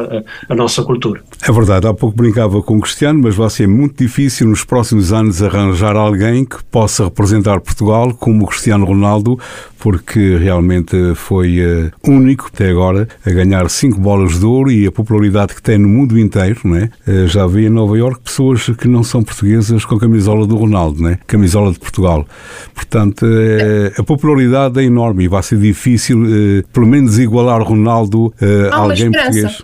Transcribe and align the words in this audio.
a, 0.49 0.55
nossa 0.55 0.83
cultura. 0.83 1.23
É 1.47 1.53
verdade, 1.53 1.87
há 1.87 1.95
pouco 1.95 2.17
brincava 2.17 2.63
com 2.63 2.77
o 2.77 2.81
Cristiano, 2.81 3.21
mas 3.23 3.35
vai 3.35 3.51
ser 3.51 3.67
muito 3.67 4.03
difícil 4.03 4.47
nos 4.47 4.65
próximos 4.65 5.13
anos 5.13 5.43
arranjar 5.43 5.97
alguém 5.97 6.45
que 6.45 6.63
possa 6.65 7.05
representar 7.05 7.61
Portugal 7.61 8.15
como 8.15 8.45
o 8.45 8.47
Cristiano 8.47 8.85
Ronaldo, 8.85 9.39
porque 9.81 10.37
realmente 10.37 11.15
foi 11.15 11.59
uh, 11.61 11.91
único 12.07 12.51
até 12.53 12.69
agora 12.71 13.09
a 13.25 13.31
ganhar 13.31 13.69
cinco 13.71 13.99
bolas 13.99 14.39
de 14.39 14.45
ouro 14.45 14.71
e 14.71 14.87
a 14.87 14.93
popularidade 14.93 15.55
que 15.55 15.63
tem 15.63 15.79
no 15.79 15.89
mundo 15.89 16.19
inteiro, 16.19 16.61
não 16.65 16.77
é? 16.77 16.91
Uh, 17.09 17.27
já 17.27 17.47
vi 17.47 17.65
em 17.65 17.71
Nova 17.71 17.97
Iorque 17.97 18.21
pessoas 18.23 18.67
que 18.67 18.87
não 18.87 19.03
são 19.03 19.23
portuguesas 19.23 19.85
com 19.85 19.95
a 19.95 20.01
camisola 20.01 20.47
do 20.47 20.55
Ronaldo, 20.57 21.09
é? 21.09 21.19
Camisola 21.27 21.73
de 21.73 21.79
Portugal. 21.79 22.27
Portanto, 22.75 23.25
uh, 23.25 24.01
a 24.01 24.05
popularidade 24.05 24.79
é 24.81 24.85
enorme 24.85 25.25
e 25.25 25.29
vai 25.29 25.43
ser 25.43 25.59
difícil, 25.59 26.21
pelo 26.73 26.87
menos, 26.87 27.19
igualar 27.19 27.63
Ronaldo 27.63 28.33
a 28.69 28.77
alguém 28.77 29.11
português. 29.11 29.63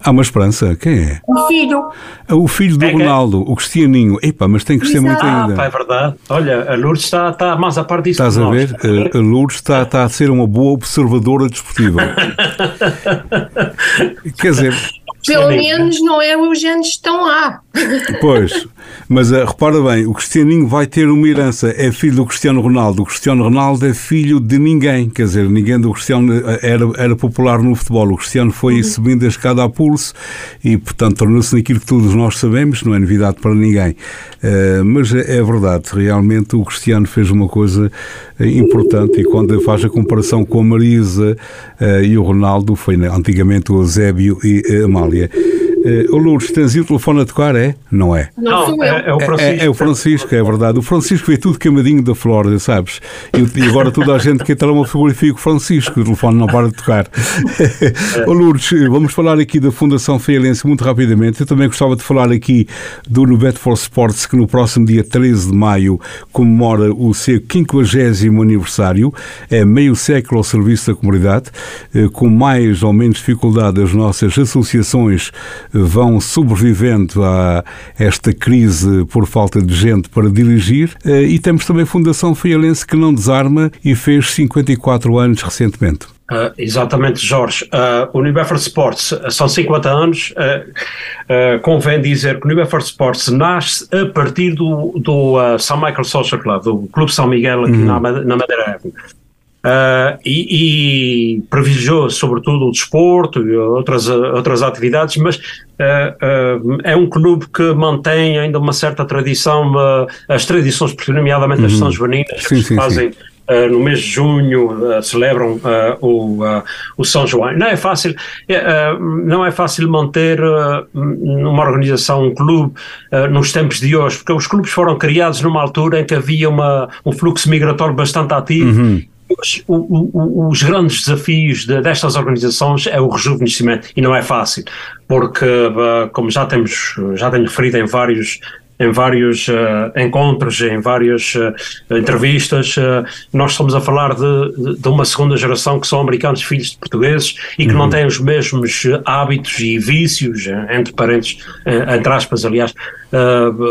Há 0.00 0.10
uma 0.10 0.22
esperança. 0.22 0.76
Quem 0.76 0.98
é? 1.00 1.20
O 1.26 1.46
filho. 1.46 1.90
É 2.28 2.34
o 2.34 2.46
filho 2.46 2.76
do 2.78 2.84
é, 2.84 2.92
Ronaldo, 2.92 3.40
o 3.40 3.56
Cristianinho. 3.56 4.18
Epa, 4.22 4.48
mas 4.48 4.64
tem 4.64 4.78
que 4.78 4.86
ser 4.86 5.00
muito 5.00 5.24
ainda. 5.24 5.60
Ah, 5.60 5.66
é 5.66 5.68
verdade. 5.68 6.14
Olha, 6.28 6.72
a 6.72 6.76
Lourdes 6.76 7.04
está, 7.04 7.30
está 7.30 7.56
mais 7.56 7.76
a 7.76 7.84
par 7.84 8.02
disso. 8.02 8.22
Estás 8.22 8.38
a 8.38 8.48
ver? 8.50 8.76
A 9.14 9.18
Lourdes 9.18 9.56
está, 9.56 9.82
está 9.82 10.04
a 10.04 10.08
ser 10.08 10.30
uma 10.30 10.46
boa 10.46 10.72
observadora 10.72 11.48
desportiva. 11.48 12.00
Quer 14.38 14.50
dizer, 14.50 14.74
pelo 15.26 15.48
menos 15.48 16.00
não 16.00 16.20
é 16.20 16.36
os 16.36 16.60
genes 16.60 16.88
estão 16.88 17.24
lá. 17.24 17.60
Pois, 18.20 18.66
mas 19.08 19.30
uh, 19.30 19.44
repara 19.44 19.80
bem, 19.82 20.06
o 20.06 20.14
Cristianinho 20.14 20.66
vai 20.66 20.86
ter 20.86 21.08
uma 21.08 21.28
herança, 21.28 21.72
é 21.76 21.92
filho 21.92 22.16
do 22.16 22.26
Cristiano 22.26 22.60
Ronaldo. 22.60 23.02
O 23.02 23.06
Cristiano 23.06 23.44
Ronaldo 23.44 23.86
é 23.86 23.94
filho 23.94 24.40
de 24.40 24.58
ninguém, 24.58 25.10
quer 25.10 25.24
dizer, 25.24 25.48
ninguém 25.48 25.78
do 25.78 25.92
Cristiano 25.92 26.32
eh, 26.34 26.58
era, 26.62 26.90
era 26.96 27.16
popular 27.16 27.62
no 27.62 27.74
futebol. 27.74 28.12
O 28.12 28.16
Cristiano 28.16 28.50
foi 28.50 28.76
uhum. 28.76 28.82
subindo 28.82 29.24
a 29.24 29.28
escada 29.28 29.62
a 29.62 29.68
pulso 29.68 30.14
e, 30.64 30.76
portanto, 30.76 31.18
tornou-se 31.18 31.54
naquilo 31.54 31.80
que 31.80 31.86
todos 31.86 32.14
nós 32.14 32.38
sabemos, 32.38 32.82
não 32.82 32.94
é 32.94 32.98
novidade 32.98 33.36
para 33.40 33.54
ninguém. 33.54 33.90
Uh, 34.42 34.84
mas 34.84 35.14
é, 35.14 35.38
é 35.38 35.42
verdade, 35.42 35.84
realmente 35.92 36.56
o 36.56 36.64
Cristiano 36.64 37.06
fez 37.06 37.30
uma 37.30 37.48
coisa 37.48 37.90
importante 38.40 39.20
e 39.20 39.24
quando 39.24 39.60
faz 39.62 39.84
a 39.84 39.88
comparação 39.88 40.44
com 40.44 40.60
a 40.60 40.64
Marisa 40.64 41.36
uh, 41.80 42.02
e 42.02 42.16
o 42.16 42.22
Ronaldo, 42.22 42.74
foi 42.76 42.96
né, 42.96 43.08
antigamente 43.08 43.72
o 43.72 43.76
Eusébio 43.76 44.38
e 44.44 44.62
a 44.82 44.84
Amália. 44.84 45.15
Uh, 45.24 45.55
o 46.10 46.16
Lourdes, 46.16 46.50
tens 46.50 46.74
o 46.74 46.84
telefone 46.84 47.22
a 47.22 47.26
tocar, 47.26 47.54
é? 47.54 47.74
Não 47.90 48.14
é? 48.14 48.30
Não, 48.36 48.82
é, 48.82 49.08
é, 49.08 49.14
o 49.14 49.20
Francisco. 49.20 49.62
É, 49.62 49.64
é, 49.64 49.68
o 49.68 49.74
Francisco, 49.74 50.34
é 50.34 50.42
verdade. 50.42 50.78
O 50.78 50.82
Francisco 50.82 51.26
vê 51.26 51.36
tudo 51.36 51.58
queimadinho 51.58 52.02
da 52.02 52.14
Flórida, 52.14 52.58
sabes? 52.58 53.00
E, 53.32 53.60
e 53.60 53.62
agora 53.64 53.90
toda 53.90 54.14
a 54.14 54.18
gente 54.18 54.44
quer 54.44 54.56
ter 54.56 54.66
uma 54.66 54.84
fotografia 54.84 55.32
com 55.32 55.38
o 55.38 55.42
Francisco, 55.42 56.00
o 56.00 56.04
telefone 56.04 56.38
não 56.38 56.46
para 56.46 56.68
de 56.68 56.74
tocar. 56.74 57.06
o 58.26 58.32
Lourdes, 58.32 58.70
vamos 58.88 59.12
falar 59.12 59.38
aqui 59.38 59.60
da 59.60 59.70
Fundação 59.70 60.18
Feirense 60.18 60.66
muito 60.66 60.82
rapidamente. 60.84 61.40
Eu 61.40 61.46
também 61.46 61.68
gostava 61.68 61.96
de 61.96 62.02
falar 62.02 62.30
aqui 62.32 62.66
do 63.08 63.24
Nubet 63.24 63.58
for 63.58 63.74
Sports, 63.74 64.26
que 64.26 64.36
no 64.36 64.46
próximo 64.46 64.86
dia 64.86 65.04
13 65.04 65.50
de 65.50 65.56
maio 65.56 66.00
comemora 66.32 66.92
o 66.92 67.14
seu 67.14 67.40
50 67.40 67.76
aniversário. 68.42 69.12
É 69.50 69.64
meio 69.64 69.94
século 69.94 70.38
ao 70.38 70.44
serviço 70.44 70.92
da 70.92 70.96
comunidade, 70.98 71.50
eh, 71.94 72.08
com 72.12 72.28
mais 72.28 72.82
ou 72.82 72.92
menos 72.92 73.18
dificuldade 73.18 73.82
as 73.82 73.92
nossas 73.92 74.38
associações 74.38 75.30
vão 75.78 76.20
sobrevivendo 76.20 77.24
a 77.24 77.64
esta 77.98 78.32
crise 78.32 79.04
por 79.06 79.26
falta 79.26 79.60
de 79.60 79.74
gente 79.74 80.08
para 80.08 80.30
dirigir. 80.30 80.96
Eh, 81.04 81.22
e 81.22 81.38
temos 81.38 81.64
também 81.64 81.82
a 81.84 81.86
Fundação 81.86 82.34
Fialense 82.34 82.86
que 82.86 82.96
não 82.96 83.12
desarma 83.12 83.70
e 83.84 83.94
fez 83.94 84.30
54 84.32 85.18
anos 85.18 85.42
recentemente. 85.42 86.06
Uh, 86.30 86.50
exatamente, 86.58 87.24
Jorge. 87.24 87.64
Uh, 87.66 88.10
o 88.12 88.18
Universo 88.18 88.54
Sports 88.54 89.12
uh, 89.12 89.30
são 89.30 89.48
50 89.48 89.88
anos. 89.88 90.34
convém 91.62 92.00
dizer 92.00 92.40
que 92.40 92.46
o 92.46 92.50
Universo 92.50 92.78
Sports 92.78 93.28
nasce 93.28 93.88
a 93.94 94.06
partir 94.06 94.52
do, 94.54 94.98
do 94.98 95.58
São 95.58 95.76
Michael 95.76 96.04
Social 96.04 96.40
Club, 96.40 96.62
do 96.64 96.88
Clube 96.92 97.12
São 97.12 97.28
Miguel 97.28 97.62
aqui 97.62 97.72
uhum. 97.72 98.00
na, 98.00 98.00
na 98.00 98.36
Madeira 98.36 98.74
Avenue. 98.74 98.92
Uh, 99.66 100.16
e, 100.24 101.38
e, 101.38 101.42
privilegiou 101.50 102.08
sobretudo 102.08 102.68
o 102.68 102.70
desporto 102.70 103.42
e 103.42 103.56
outras, 103.56 104.06
outras 104.08 104.62
atividades, 104.62 105.16
mas 105.16 105.36
uh, 105.36 106.78
é 106.84 106.94
um 106.94 107.08
clube 107.08 107.46
que 107.52 107.74
mantém 107.74 108.38
ainda 108.38 108.60
uma 108.60 108.72
certa 108.72 109.04
tradição, 109.04 109.72
as 110.28 110.46
tradições, 110.46 110.94
nomeadamente 111.08 111.62
uhum. 111.62 111.66
as 111.66 111.72
São 111.72 111.90
Joaninas, 111.90 112.44
sim, 112.44 112.56
que 112.56 112.62
se 112.62 112.76
fazem 112.76 113.12
sim. 113.12 113.18
Uh, 113.48 113.70
no 113.70 113.78
mês 113.78 114.00
de 114.00 114.10
junho 114.10 114.98
uh, 114.98 115.00
celebram 115.00 115.54
uh, 115.54 115.60
o, 116.00 116.40
o 116.96 117.04
São 117.04 117.26
João. 117.26 117.56
Não 117.56 117.68
é 117.68 117.76
fácil, 117.76 118.14
não 119.24 119.46
é 119.46 119.52
fácil 119.52 119.88
manter 119.88 120.40
uma 120.92 121.62
organização, 121.62 122.24
um 122.24 122.34
clube 122.34 122.74
nos 123.30 123.52
tempos 123.52 123.78
de 123.78 123.96
hoje, 123.96 124.18
porque 124.18 124.32
os 124.32 124.46
clubes 124.46 124.70
foram 124.70 124.98
criados 124.98 125.40
numa 125.42 125.62
altura 125.62 126.00
em 126.00 126.04
que 126.04 126.14
havia 126.14 126.48
uma, 126.48 126.88
um 127.04 127.12
fluxo 127.12 127.48
migratório 127.48 127.94
bastante 127.94 128.32
ativo. 128.34 128.80
Uhum 128.80 129.15
os, 129.28 129.62
o, 129.66 130.48
os 130.48 130.62
grandes 130.62 131.04
desafios 131.04 131.66
de, 131.66 131.80
destas 131.80 132.16
organizações 132.16 132.86
é 132.86 133.00
o 133.00 133.08
rejuvenescimento 133.08 133.88
e 133.96 134.00
não 134.00 134.14
é 134.14 134.22
fácil, 134.22 134.64
porque, 135.08 135.44
eh, 135.44 136.08
como 136.12 136.30
já 136.30 136.46
temos, 136.46 136.94
já 137.14 137.30
tenho 137.30 137.44
referido 137.44 137.78
em 137.78 137.86
vários 137.86 138.40
em 138.78 138.90
vários 138.92 139.48
uh, 139.48 139.98
encontros, 139.98 140.60
em 140.60 140.80
várias 140.80 141.34
uh, 141.34 141.96
entrevistas, 141.96 142.76
uh, 142.76 143.04
nós 143.32 143.52
estamos 143.52 143.74
a 143.74 143.80
falar 143.80 144.14
de, 144.14 144.76
de, 144.78 144.88
uma 144.88 145.04
segunda 145.04 145.36
geração 145.36 145.80
que 145.80 145.86
são 145.86 146.00
americanos 146.00 146.42
filhos 146.42 146.72
de 146.72 146.78
portugueses 146.78 147.36
e 147.58 147.66
que 147.66 147.72
uhum. 147.72 147.78
não 147.78 147.90
têm 147.90 148.04
os 148.04 148.20
mesmos 148.20 148.82
hábitos 149.04 149.58
e 149.60 149.78
vícios, 149.78 150.46
entre 150.70 150.92
parentes, 150.92 151.38
entre 151.66 152.12
aspas, 152.12 152.44
aliás, 152.44 152.74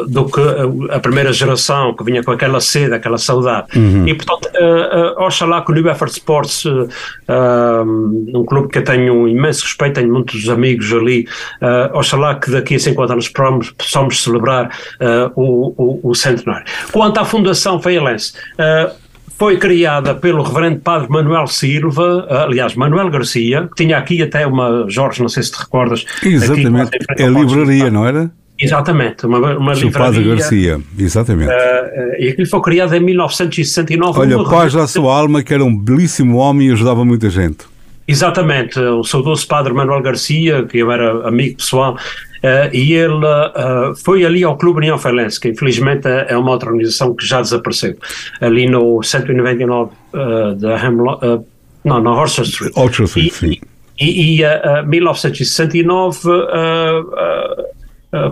do 0.07 0.25
que 0.25 0.41
a 0.91 0.99
primeira 0.99 1.31
geração 1.33 1.93
que 1.93 2.03
vinha 2.03 2.23
com 2.23 2.31
aquela 2.31 2.61
sede, 2.61 2.93
aquela 2.93 3.17
saudade. 3.17 3.67
Uhum. 3.77 4.07
E, 4.07 4.13
portanto, 4.13 4.49
uh, 4.55 5.23
oxalá 5.23 5.61
que 5.61 5.71
o 5.71 5.75
New 5.75 5.87
Effort 5.89 6.11
Sports, 6.11 6.63
um 6.65 8.45
clube 8.45 8.69
que 8.69 8.79
eu 8.79 8.83
tenho 8.83 9.13
um 9.13 9.27
imenso 9.27 9.63
respeito, 9.63 9.95
tenho 9.95 10.11
muitos 10.11 10.47
amigos 10.49 10.91
ali, 10.93 11.27
oxalá 11.93 12.35
que 12.35 12.51
daqui 12.51 12.75
a 12.75 12.79
50 12.79 13.13
anos 13.13 13.29
possamos 13.77 14.23
celebrar 14.23 14.67
uh, 15.01 15.31
o, 15.35 15.73
o, 15.77 16.09
o, 16.09 16.15
centenário. 16.15 16.65
Quanto 16.91 17.19
à 17.19 17.25
Fundação 17.25 17.81
Feirense, 17.81 18.33
uh, 18.53 18.93
foi 19.37 19.57
criada 19.57 20.15
pelo 20.15 20.43
reverendo 20.43 20.79
padre 20.79 21.09
Manuel 21.09 21.47
Silva, 21.47 22.25
aliás, 22.29 22.75
Manuel 22.75 23.09
Garcia, 23.09 23.67
que 23.67 23.83
tinha 23.83 23.97
aqui 23.97 24.21
até 24.21 24.47
uma, 24.47 24.85
Jorge, 24.87 25.21
não 25.21 25.29
sei 25.29 25.43
se 25.43 25.51
te 25.51 25.59
recordas. 25.59 26.05
Exatamente, 26.23 26.95
aqui, 27.09 27.21
é 27.21 27.25
a 27.25 27.29
livraria, 27.29 27.91
não 27.91 28.05
era? 28.05 28.31
Exatamente, 28.57 29.25
uma, 29.25 29.57
uma 29.57 29.73
livraria. 29.73 29.91
Padre 29.91 30.23
Garcia, 30.23 30.81
exatamente. 30.97 31.49
Uh, 31.49 32.21
e 32.21 32.29
aquilo 32.29 32.47
foi 32.47 32.61
criado 32.61 32.95
em 32.95 33.01
1969. 33.01 34.19
Olha, 34.19 34.43
paz 34.45 34.75
à 34.75 34.87
sua 34.87 35.13
alma, 35.13 35.43
que 35.43 35.53
era 35.53 35.63
um 35.63 35.77
belíssimo 35.77 36.37
homem 36.37 36.69
e 36.69 36.71
ajudava 36.71 37.03
muita 37.03 37.29
gente. 37.29 37.65
Exatamente, 38.07 38.79
o 38.79 39.03
saudoso 39.03 39.47
padre 39.47 39.73
Manuel 39.73 40.01
Garcia, 40.01 40.63
que 40.63 40.77
eu 40.77 40.91
era 40.91 41.27
amigo 41.27 41.57
pessoal, 41.57 41.97
Uh, 42.45 42.69
e 42.71 42.93
ele 42.93 43.25
uh, 43.25 43.95
foi 43.95 44.23
ali 44.23 44.43
ao 44.43 44.55
Clube 44.55 44.77
União 44.77 44.99
Feirense, 44.99 45.39
que 45.39 45.49
infelizmente 45.49 46.07
é, 46.07 46.27
é 46.29 46.37
uma 46.37 46.51
outra 46.51 46.69
organização 46.69 47.15
que 47.15 47.25
já 47.25 47.41
desapareceu, 47.41 47.97
ali 48.39 48.67
no 48.67 49.01
199 49.01 49.91
uh, 50.13 50.53
da 50.53 50.75
uh, 50.75 51.43
não, 51.83 51.99
na 52.03 52.11
Orchard 52.11 52.47
Street. 52.47 52.71
Orchard 52.75 53.05
Street, 53.05 53.31
sim. 53.31 53.59
E, 53.99 54.43
em 54.43 54.87
1969 54.87 56.19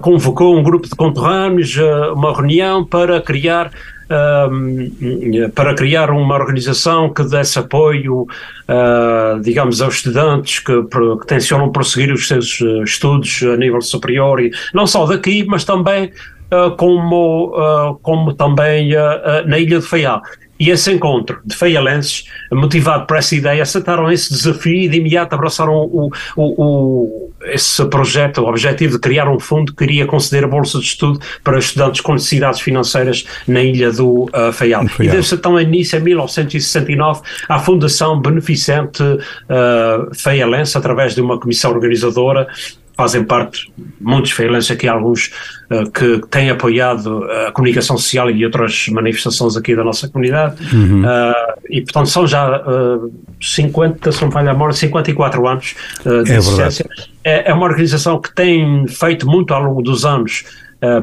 convocou 0.01 0.57
um 0.57 0.63
grupo 0.63 0.87
de 0.87 0.95
conterrâneos, 0.95 1.75
uma 2.15 2.33
reunião 2.33 2.85
para 2.85 3.21
criar 3.21 3.71
para 5.55 5.73
criar 5.73 6.11
uma 6.11 6.35
organização 6.35 7.11
que 7.11 7.23
desse 7.23 7.57
apoio, 7.57 8.23
uh, 8.23 9.41
digamos, 9.41 9.81
aos 9.81 9.95
estudantes 9.95 10.59
que, 10.59 10.83
que 10.83 11.25
tencionam 11.25 11.71
prosseguir 11.71 12.13
os 12.13 12.27
seus 12.27 12.59
estudos 12.85 13.41
a 13.41 13.57
nível 13.57 13.81
superior, 13.81 14.39
e 14.39 14.51
não 14.71 14.85
só 14.85 15.07
daqui, 15.07 15.43
mas 15.45 15.63
também 15.63 16.11
como, 16.77 17.53
como 18.03 18.33
também 18.33 18.91
na 19.47 19.57
Ilha 19.57 19.79
de 19.79 19.85
Faial. 19.85 20.21
E 20.59 20.69
esse 20.69 20.93
encontro 20.93 21.39
de 21.43 21.55
feialenses, 21.55 22.25
motivado 22.51 23.05
por 23.07 23.17
essa 23.17 23.35
ideia, 23.35 23.63
aceitaram 23.63 24.11
esse 24.11 24.29
desafio 24.29 24.83
e 24.83 24.87
de 24.87 24.97
imediato 24.97 25.33
abraçaram 25.33 25.73
o, 25.73 26.09
o, 26.37 26.43
o, 26.63 27.31
esse 27.45 27.83
projeto, 27.85 28.41
o 28.41 28.47
objetivo 28.47 28.93
de 28.93 28.99
criar 28.99 29.29
um 29.29 29.39
fundo 29.39 29.73
que 29.73 29.83
iria 29.83 30.05
conceder 30.05 30.43
a 30.43 30.47
bolsa 30.47 30.79
de 30.79 30.85
estudo 30.85 31.19
para 31.43 31.57
estudantes 31.59 32.01
com 32.01 32.13
necessidades 32.13 32.59
financeiras 32.59 33.25
na 33.47 33.61
ilha 33.61 33.91
do 33.91 34.23
uh, 34.25 34.51
Faial. 34.51 34.85
E 34.99 35.07
deve-se 35.07 35.35
então 35.35 35.59
início, 35.59 35.97
em 35.97 36.01
1969, 36.01 37.21
à 37.47 37.59
Fundação 37.59 38.19
Beneficente 38.19 39.03
uh, 39.03 40.13
Feialense, 40.13 40.77
através 40.77 41.15
de 41.15 41.21
uma 41.21 41.39
comissão 41.39 41.71
organizadora 41.71 42.47
fazem 42.95 43.23
parte 43.23 43.71
muitos 43.99 44.31
freelancers 44.31 44.71
aqui, 44.71 44.87
alguns 44.87 45.31
uh, 45.71 45.89
que 45.91 46.21
têm 46.29 46.49
apoiado 46.49 47.23
a 47.47 47.51
comunicação 47.51 47.97
social 47.97 48.29
e 48.29 48.45
outras 48.45 48.87
manifestações 48.89 49.57
aqui 49.57 49.75
da 49.75 49.83
nossa 49.83 50.07
comunidade. 50.07 50.55
Uhum. 50.75 51.03
Uh, 51.03 51.33
e, 51.69 51.81
portanto, 51.81 52.09
são 52.09 52.27
já 52.27 52.61
uh, 52.61 53.11
50, 53.41 54.11
se 54.11 54.21
não 54.21 54.31
falha 54.31 54.51
a 54.51 54.53
memória, 54.53 54.73
54 54.73 55.47
anos 55.47 55.75
uh, 56.05 56.23
de 56.23 56.31
é 56.31 56.37
existência. 56.37 56.89
É, 57.23 57.49
é, 57.49 57.53
uma 57.53 57.65
organização 57.65 58.19
que 58.19 58.33
tem 58.33 58.87
feito 58.87 59.25
muito 59.27 59.53
ao 59.53 59.63
longo 59.63 59.81
dos 59.81 60.05
anos. 60.05 60.43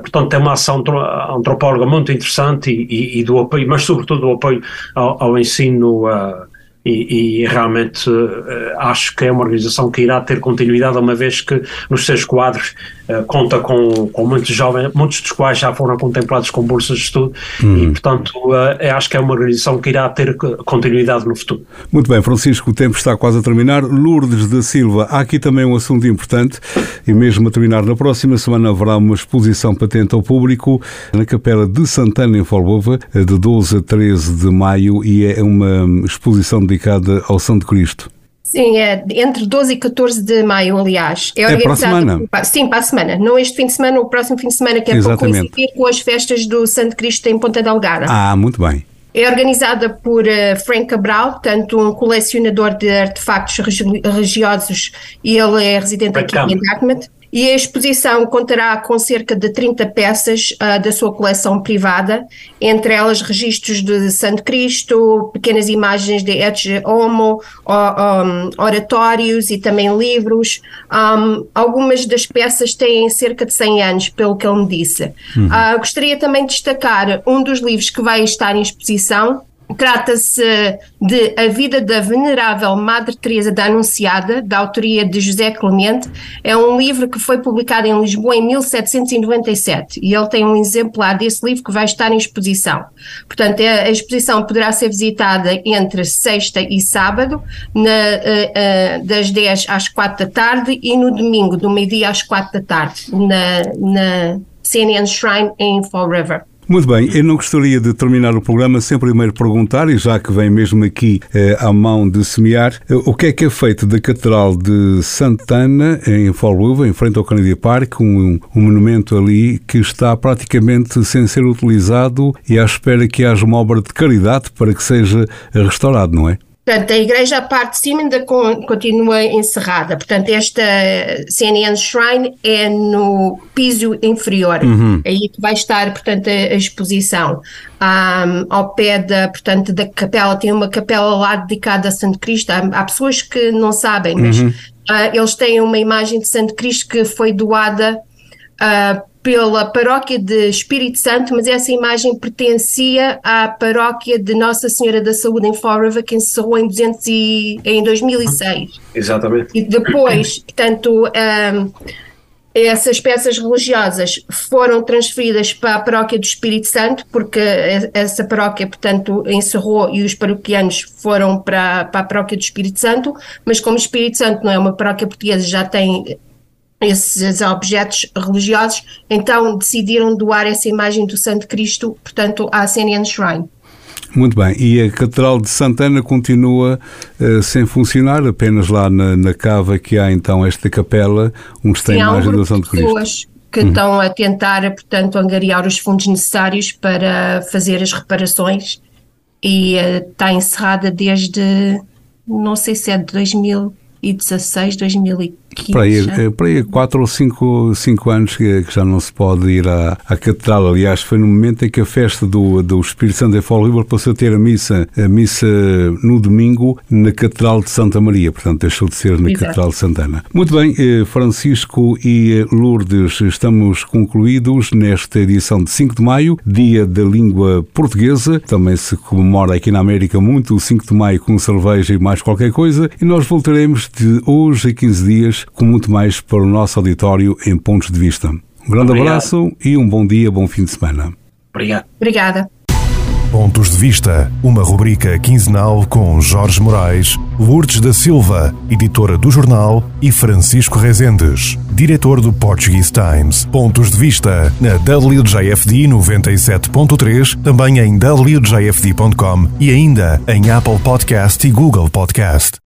Portanto, 0.03 0.29
tem 0.29 0.39
uma 0.39 0.53
ação 0.53 0.85
antropóloga 1.35 1.87
muito 1.87 2.13
interessante 2.13 2.71
e, 2.71 2.85
e, 2.85 3.21
e, 3.21 3.25
do 3.25 3.39
apoio, 3.39 3.67
mas 3.67 3.83
sobretudo 3.83 4.21
do 4.21 4.33
apoio 4.33 4.61
ao, 4.95 5.23
ao 5.23 5.39
ensino 5.39 6.05
e, 6.85 7.43
e, 7.43 7.47
realmente 7.47 8.09
uh, 8.09 8.79
acho 8.79 9.15
que 9.15 9.27
é 9.27 9.33
uma 9.33 9.43
organização 9.43 9.91
que 9.91 10.03
irá 10.03 10.21
ter 10.21 10.41
continuidade, 10.41 10.97
uma 10.97 11.15
vez 11.15 11.41
que 11.41 11.63
nos 11.91 12.07
seus 12.07 12.25
quadros 12.25 12.75
conta 13.27 13.59
com, 13.61 14.09
com 14.09 14.27
muitos 14.27 14.49
jovens, 14.49 14.91
muitos 14.95 15.21
dos 15.21 15.33
quais 15.33 15.59
já 15.59 15.73
foram 15.73 15.97
contemplados 15.97 16.51
com 16.51 16.63
bolsas 16.63 16.99
de 16.99 17.05
estudo, 17.05 17.33
hum. 17.63 17.77
e 17.77 17.87
portanto 17.89 18.33
uh, 18.47 18.95
acho 18.95 19.09
que 19.09 19.17
é 19.17 19.21
uma 19.21 19.33
organização 19.33 19.79
que 19.79 19.91
irá 19.91 20.09
ter 20.09 20.37
continuidade 20.65 21.27
no 21.27 21.35
futuro. 21.37 21.63
Muito 21.91 22.09
bem, 22.09 22.23
Francisco, 22.23 22.71
o 22.71 22.75
tempo 22.75 22.97
está 22.97 23.17
quase 23.17 23.39
a 23.39 23.43
terminar. 23.43 23.83
Lourdes 23.83 24.49
da 24.49 24.63
Silva, 24.63 25.07
há 25.11 25.21
aqui 25.21 25.39
também 25.39 25.65
um 25.65 25.75
assunto 25.75 26.07
importante, 26.07 26.59
e 27.07 27.13
mesmo 27.13 27.49
a 27.49 27.51
terminar 27.51 27.85
na 27.85 27.97
próxima 27.97 28.37
semana 28.39 28.71
haverá 28.71 28.97
uma 28.97 29.15
exposição 29.15 29.75
patente 29.75 30.15
ao 30.15 30.23
público 30.23 30.81
na 31.13 31.25
Capela 31.25 31.67
de 31.67 31.87
Santana, 31.87 32.39
em 32.39 32.45
Folbova, 32.45 32.99
de 33.15 33.39
12 33.39 33.79
a 33.79 33.83
13 33.83 34.37
de 34.37 34.51
maio, 34.51 35.05
e 35.05 35.25
é 35.27 35.43
uma 35.43 36.05
exposição 36.05 36.61
dedicada 36.61 37.23
ao 37.29 37.39
Santo 37.39 37.67
Cristo. 37.67 38.11
Sim, 38.51 38.79
é 38.79 39.05
entre 39.11 39.47
12 39.47 39.75
e 39.75 39.77
14 39.77 40.23
de 40.25 40.43
maio, 40.43 40.77
aliás. 40.77 41.33
É, 41.37 41.43
é 41.43 41.57
para 41.57 41.73
a 41.73 41.77
semana? 41.77 42.21
Sim, 42.43 42.67
para 42.67 42.79
a 42.79 42.83
semana. 42.83 43.17
Não 43.17 43.39
este 43.39 43.55
fim 43.55 43.67
de 43.67 43.73
semana, 43.73 44.01
o 44.01 44.07
próximo 44.07 44.37
fim 44.37 44.49
de 44.49 44.55
semana, 44.55 44.81
que 44.81 44.91
é 44.91 44.97
Exatamente. 44.97 45.21
para 45.21 45.41
coincidir 45.41 45.77
com 45.77 45.87
as 45.87 46.01
festas 46.01 46.47
do 46.47 46.67
Santo 46.67 46.97
Cristo 46.97 47.29
em 47.29 47.39
Ponta 47.39 47.63
Delgada. 47.63 48.07
Ah, 48.09 48.35
muito 48.35 48.61
bem. 48.61 48.85
É 49.15 49.29
organizada 49.29 49.89
por 49.89 50.25
uh, 50.25 50.61
Frank 50.65 50.87
Cabral, 50.87 51.33
portanto, 51.35 51.79
um 51.79 51.93
colecionador 51.93 52.77
de 52.77 52.91
artefactos 52.91 53.59
religiosos, 54.05 54.93
e 55.23 55.39
ele 55.39 55.65
é 55.65 55.79
residente 55.79 56.19
aqui 56.19 56.37
em 56.37 56.59
Dartmouth. 56.59 57.09
E 57.33 57.49
a 57.49 57.55
exposição 57.55 58.27
contará 58.27 58.77
com 58.79 58.99
cerca 58.99 59.37
de 59.37 59.51
30 59.51 59.87
peças 59.87 60.51
uh, 60.53 60.83
da 60.83 60.91
sua 60.91 61.13
coleção 61.13 61.63
privada, 61.63 62.27
entre 62.61 62.93
elas 62.93 63.23
registros 63.23 63.83
de 63.83 64.11
Santo 64.11 64.43
Cristo, 64.43 65.31
pequenas 65.33 65.69
imagens 65.69 66.25
de 66.25 66.33
Ecce 66.33 66.83
Homo, 66.85 67.41
um, 67.67 68.63
oratórios 68.63 69.51
e 69.51 69.59
também 69.59 69.97
livros. 69.97 70.61
Um, 70.93 71.47
algumas 71.55 72.05
das 72.05 72.27
peças 72.27 72.75
têm 72.75 73.09
cerca 73.09 73.47
de 73.47 73.53
100 73.53 73.83
anos, 73.83 74.09
pelo 74.09 74.37
que 74.37 74.47
ele 74.47 74.63
me 74.63 74.69
disse. 74.69 75.13
Uhum. 75.37 75.47
Uh, 75.47 75.79
gostaria 75.79 76.19
também 76.19 76.47
de 76.47 76.53
destacar 76.53 77.23
um 77.27 77.43
dos 77.43 77.61
livros 77.61 77.91
que 77.91 78.03
vai 78.03 78.23
estar 78.25 78.57
em 78.57 78.63
exposição, 78.63 79.43
Trata-se 79.77 80.79
de 81.01 81.35
A 81.37 81.49
Vida 81.49 81.81
da 81.81 82.01
Venerável 82.01 82.75
Madre 82.77 83.17
Teresa 83.17 83.53
da 83.53 83.67
Anunciada, 83.67 84.43
da 84.43 84.59
autoria 84.59 85.05
de 85.05 85.21
José 85.21 85.51
Clemente. 85.51 86.09
É 86.43 86.57
um 86.57 86.79
livro 86.79 87.09
que 87.09 87.19
foi 87.19 87.39
publicado 87.39 87.87
em 87.87 88.01
Lisboa 88.01 88.37
em 88.37 88.47
1797 88.47 90.01
e 90.03 90.15
ele 90.15 90.29
tem 90.29 90.45
um 90.45 90.57
exemplar 90.57 91.17
desse 91.17 91.45
livro 91.45 91.63
que 91.63 91.73
vai 91.73 91.85
estar 91.85 92.11
em 92.13 92.17
exposição. 92.17 92.85
Portanto, 93.27 93.61
a 93.61 93.91
exposição 93.91 94.45
poderá 94.45 94.73
ser 94.73 94.89
visitada 94.89 95.61
entre 95.65 96.05
sexta 96.05 96.61
e 96.61 96.81
sábado, 96.81 97.43
na, 97.75 97.91
uh, 97.91 99.01
uh, 99.01 99.07
das 99.07 99.31
10 99.31 99.67
às 99.69 99.89
4 99.89 100.27
da 100.27 100.33
tarde 100.33 100.79
e 100.83 100.97
no 100.97 101.15
domingo, 101.15 101.57
do 101.57 101.71
meio-dia 101.71 102.09
às 102.09 102.23
4 102.23 102.61
da 102.61 102.67
tarde, 102.67 103.07
na, 103.13 103.63
na 103.79 104.41
CNN 104.63 105.07
Shrine 105.07 105.51
em 105.59 105.83
Fall 105.83 106.09
River. 106.09 106.50
Muito 106.71 106.87
bem, 106.87 107.11
eu 107.13 107.25
não 107.25 107.35
gostaria 107.35 107.81
de 107.81 107.93
terminar 107.93 108.37
o 108.37 108.41
programa 108.41 108.81
sem 108.81 108.97
primeiro 108.97 109.33
perguntar, 109.33 109.91
e 109.91 109.99
já 109.99 110.21
que 110.21 110.31
vem 110.31 110.49
mesmo 110.49 110.85
aqui 110.85 111.19
eh, 111.35 111.57
à 111.59 111.73
mão 111.73 112.09
de 112.09 112.25
semear, 112.25 112.81
eh, 112.89 112.95
o 112.95 113.13
que 113.13 113.27
é 113.27 113.33
que 113.33 113.47
é 113.47 113.51
feito 113.51 113.85
da 113.85 114.01
Catedral 114.01 114.57
de 114.57 115.03
Santana, 115.03 116.01
em 116.07 116.33
Folluva, 116.33 116.87
em 116.87 116.93
frente 116.93 117.19
ao 117.19 117.25
Canadian 117.25 117.57
Park, 117.57 118.01
um, 118.01 118.39
um 118.55 118.63
monumento 118.63 119.19
ali 119.19 119.59
que 119.67 119.79
está 119.79 120.17
praticamente 120.17 121.05
sem 121.05 121.27
ser 121.27 121.45
utilizado 121.45 122.33
e 122.49 122.57
à 122.57 122.65
espera 122.65 123.09
que 123.09 123.25
haja 123.25 123.45
uma 123.45 123.57
obra 123.57 123.83
de 123.83 123.93
caridade 123.93 124.53
para 124.53 124.73
que 124.73 124.81
seja 124.85 125.27
restaurado, 125.53 126.15
não 126.15 126.29
é? 126.29 126.39
Portanto, 126.65 126.93
a 126.93 126.99
igreja, 126.99 127.39
a 127.39 127.43
parte 127.43 127.73
de 127.73 127.79
cima 127.79 128.03
ainda 128.03 128.21
continua 128.21 129.23
encerrada. 129.25 129.97
Portanto, 129.97 130.29
esta 130.29 130.63
CNN 131.29 131.75
Shrine 131.75 132.37
é 132.45 132.69
no 132.69 133.41
piso 133.55 133.99
inferior. 134.03 134.63
Uhum. 134.63 135.03
Aí 135.05 135.29
que 135.29 135.41
vai 135.41 135.55
estar, 135.55 135.91
portanto, 135.93 136.29
a, 136.29 136.31
a 136.31 136.55
exposição. 136.55 137.41
Um, 137.83 138.47
ao 138.51 138.75
pé 138.75 138.99
da, 138.99 139.29
portanto, 139.29 139.73
da 139.73 139.89
capela, 139.89 140.37
tem 140.37 140.53
uma 140.53 140.69
capela 140.69 141.17
lá 141.17 141.37
dedicada 141.37 141.89
a 141.89 141.93
Santo 141.93 142.19
Cristo. 142.19 142.51
Há, 142.51 142.59
há 142.59 142.85
pessoas 142.85 143.23
que 143.23 143.51
não 143.51 143.73
sabem, 143.73 144.15
mas 144.15 144.39
uhum. 144.39 144.49
uh, 144.49 145.11
eles 145.15 145.35
têm 145.35 145.61
uma 145.63 145.79
imagem 145.79 146.21
de 146.21 146.29
Santo 146.29 146.55
Cristo 146.55 146.89
que 146.89 147.05
foi 147.07 147.33
doada 147.33 147.99
uh, 148.61 149.10
pela 149.23 149.67
paróquia 149.67 150.19
de 150.19 150.49
Espírito 150.49 150.99
Santo, 150.99 151.35
mas 151.35 151.47
essa 151.47 151.71
imagem 151.71 152.19
pertencia 152.19 153.21
à 153.23 153.49
paróquia 153.49 154.19
de 154.19 154.35
Nossa 154.35 154.69
Senhora 154.69 155.01
da 155.01 155.13
Saúde 155.13 155.47
em 155.47 155.55
Fall 155.55 155.83
River, 155.83 156.03
que 156.03 156.15
encerrou 156.15 156.57
em, 156.57 156.67
200 156.67 157.07
e, 157.07 157.61
em 157.65 157.83
2006. 157.83 158.81
Exatamente. 158.95 159.51
E 159.55 159.63
depois, 159.63 160.39
portanto, 160.45 161.07
um, 161.07 161.73
essas 162.55 162.99
peças 162.99 163.39
religiosas 163.39 164.25
foram 164.31 164.83
transferidas 164.83 165.53
para 165.53 165.77
a 165.77 165.81
paróquia 165.81 166.19
do 166.19 166.25
Espírito 166.25 166.67
Santo, 166.67 167.05
porque 167.13 167.41
essa 167.93 168.25
paróquia, 168.25 168.67
portanto, 168.67 169.23
encerrou 169.27 169.95
e 169.95 170.03
os 170.03 170.15
paroquianos 170.15 170.81
foram 170.81 171.39
para, 171.39 171.85
para 171.85 172.01
a 172.01 172.05
paróquia 172.05 172.37
do 172.37 172.43
Espírito 172.43 172.81
Santo, 172.81 173.15
mas 173.45 173.61
como 173.61 173.77
o 173.77 173.79
Espírito 173.79 174.17
Santo 174.17 174.43
não 174.43 174.51
é 174.51 174.59
uma 174.59 174.73
paróquia 174.73 175.07
portuguesa, 175.07 175.47
já 175.47 175.65
tem 175.65 176.19
esses 176.81 177.41
objetos 177.43 178.11
religiosos, 178.17 178.83
então 179.09 179.57
decidiram 179.57 180.17
doar 180.17 180.47
essa 180.47 180.69
imagem 180.69 181.07
do 181.07 181.17
Santo 181.17 181.47
Cristo, 181.47 181.97
portanto, 182.03 182.49
à 182.51 182.67
CNN 182.67 183.05
Shrine. 183.05 183.49
Muito 184.15 184.35
bem, 184.35 184.57
e 184.59 184.81
a 184.81 184.91
Catedral 184.91 185.41
de 185.41 185.49
Santana 185.49 186.03
continua 186.03 186.81
uh, 187.21 187.43
sem 187.43 187.65
funcionar, 187.65 188.27
apenas 188.27 188.69
lá 188.69 188.91
na, 188.91 189.17
na, 189.17 189.33
cava 189.33 189.79
que 189.79 189.99
há 189.99 190.11
então 190.11 190.45
esta 190.45 190.69
capela, 190.69 191.33
onde 191.65 191.83
tem 191.83 192.03
a 192.03 192.09
imagem 192.09 192.31
um 192.31 192.37
do 192.37 192.47
Santo 192.47 192.69
Cristo. 192.69 192.87
pessoas 192.87 193.29
que 193.53 193.61
uhum. 193.61 193.69
estão 193.69 194.01
a 194.01 194.09
tentar, 194.09 194.63
portanto, 194.73 195.17
angariar 195.17 195.67
os 195.67 195.79
fundos 195.79 196.07
necessários 196.07 196.73
para 196.73 197.43
fazer 197.53 197.83
as 197.83 197.93
reparações 197.93 198.81
e 199.43 199.75
está 199.75 200.33
encerrada 200.33 200.91
desde, 200.91 201.81
não 202.27 202.55
sei 202.57 202.75
se 202.75 202.91
é 202.91 202.99
de 202.99 203.05
2016, 204.03 204.77
2015. 204.77 205.41
Para 205.73 205.83
aí, 205.83 205.99
eh, 205.99 206.31
para 206.31 206.47
aí 206.47 206.63
quatro 206.63 207.01
ou 207.01 207.07
cinco, 207.07 207.75
cinco 207.75 208.11
anos 208.11 208.37
que, 208.37 208.63
que 208.63 208.73
já 208.73 208.85
não 208.85 209.01
se 209.01 209.13
pode 209.13 209.49
ir 209.51 209.67
à, 209.69 209.99
à 210.09 210.17
catedral. 210.17 210.69
Aliás, 210.69 211.03
foi 211.03 211.19
no 211.19 211.27
momento 211.27 211.65
em 211.65 211.71
que 211.71 211.81
a 211.81 211.85
festa 211.85 212.27
do, 212.27 212.63
do 212.63 212.81
Espírito 212.81 213.17
Santo 213.17 213.37
em 213.37 213.41
Fall 213.41 213.65
River 213.65 213.85
passou 213.85 214.13
a 214.13 214.17
ter 214.17 214.33
a 214.33 214.39
missa, 214.39 214.89
a 214.97 215.09
missa 215.09 215.47
no 216.03 216.21
domingo 216.21 216.79
na 216.89 217.13
Catedral 217.13 217.61
de 217.61 217.71
Santa 217.71 218.01
Maria. 218.01 218.31
Portanto, 218.33 218.61
deixou 218.61 218.89
de 218.89 218.95
ser 218.95 219.19
na 219.19 219.29
Exato. 219.29 219.45
Catedral 219.45 219.69
de 219.71 219.77
Santana. 219.77 220.25
Muito 220.33 220.55
bem, 220.55 220.75
eh, 220.79 221.05
Francisco 221.05 221.99
e 222.05 222.47
Lourdes, 222.53 223.21
estamos 223.21 223.85
concluídos 223.85 224.71
nesta 224.73 225.19
edição 225.19 225.63
de 225.63 225.71
5 225.71 225.97
de 225.97 226.03
maio, 226.03 226.39
Dia 226.47 226.87
da 226.87 227.03
Língua 227.03 227.67
Portuguesa. 227.75 228.41
Também 228.41 228.77
se 228.77 228.97
comemora 228.97 229.57
aqui 229.57 229.71
na 229.71 229.81
América 229.81 230.21
muito 230.21 230.55
o 230.55 230.61
5 230.61 230.87
de 230.87 230.95
maio 230.95 231.21
com 231.21 231.39
cerveja 231.39 231.93
e 231.93 231.99
mais 231.99 232.23
qualquer 232.23 232.53
coisa. 232.53 232.89
E 233.01 233.05
nós 233.05 233.27
voltaremos 233.27 233.90
de 233.97 234.23
hoje 234.27 234.71
a 234.71 234.75
15 234.75 235.05
dias 235.05 235.47
com 235.53 235.65
muito 235.65 235.91
mais 235.91 236.21
para 236.21 236.43
o 236.43 236.47
nosso 236.47 236.79
auditório 236.79 237.37
em 237.47 237.57
Pontos 237.57 237.91
de 237.91 237.99
Vista. 237.99 238.29
Um 238.29 238.71
grande 238.71 238.91
Obrigado. 238.91 239.09
abraço 239.09 239.53
e 239.65 239.77
um 239.77 239.89
bom 239.89 240.07
dia, 240.07 240.31
bom 240.31 240.47
fim 240.47 240.65
de 240.65 240.71
semana. 240.71 241.13
Obrigado. 241.53 241.85
Obrigada. 241.97 242.51
Pontos 243.31 243.71
de 243.71 243.77
Vista, 243.77 244.31
uma 244.43 244.65
rubrica 244.65 245.17
quinzenal 245.21 245.87
com 245.87 246.21
Jorge 246.21 246.61
Moraes, 246.61 247.17
Lourdes 247.39 247.81
da 247.81 247.93
Silva, 247.93 248.53
editora 248.69 249.17
do 249.17 249.31
jornal, 249.31 249.85
e 250.03 250.11
Francisco 250.11 250.81
Rezendes, 250.81 251.57
diretor 251.73 252.21
do 252.21 252.33
Portuguese 252.33 252.91
Times. 252.93 253.45
Pontos 253.45 253.93
de 253.93 253.99
Vista 253.99 254.53
na 254.61 254.75
WJFD 254.75 255.87
97.3, 255.87 257.41
também 257.41 257.79
em 257.79 257.97
WJFD.com 257.97 259.49
e 259.61 259.71
ainda 259.71 260.21
em 260.27 260.51
Apple 260.51 260.79
Podcast 260.81 261.47
e 261.47 261.53
Google 261.53 261.89
Podcast. 261.89 262.59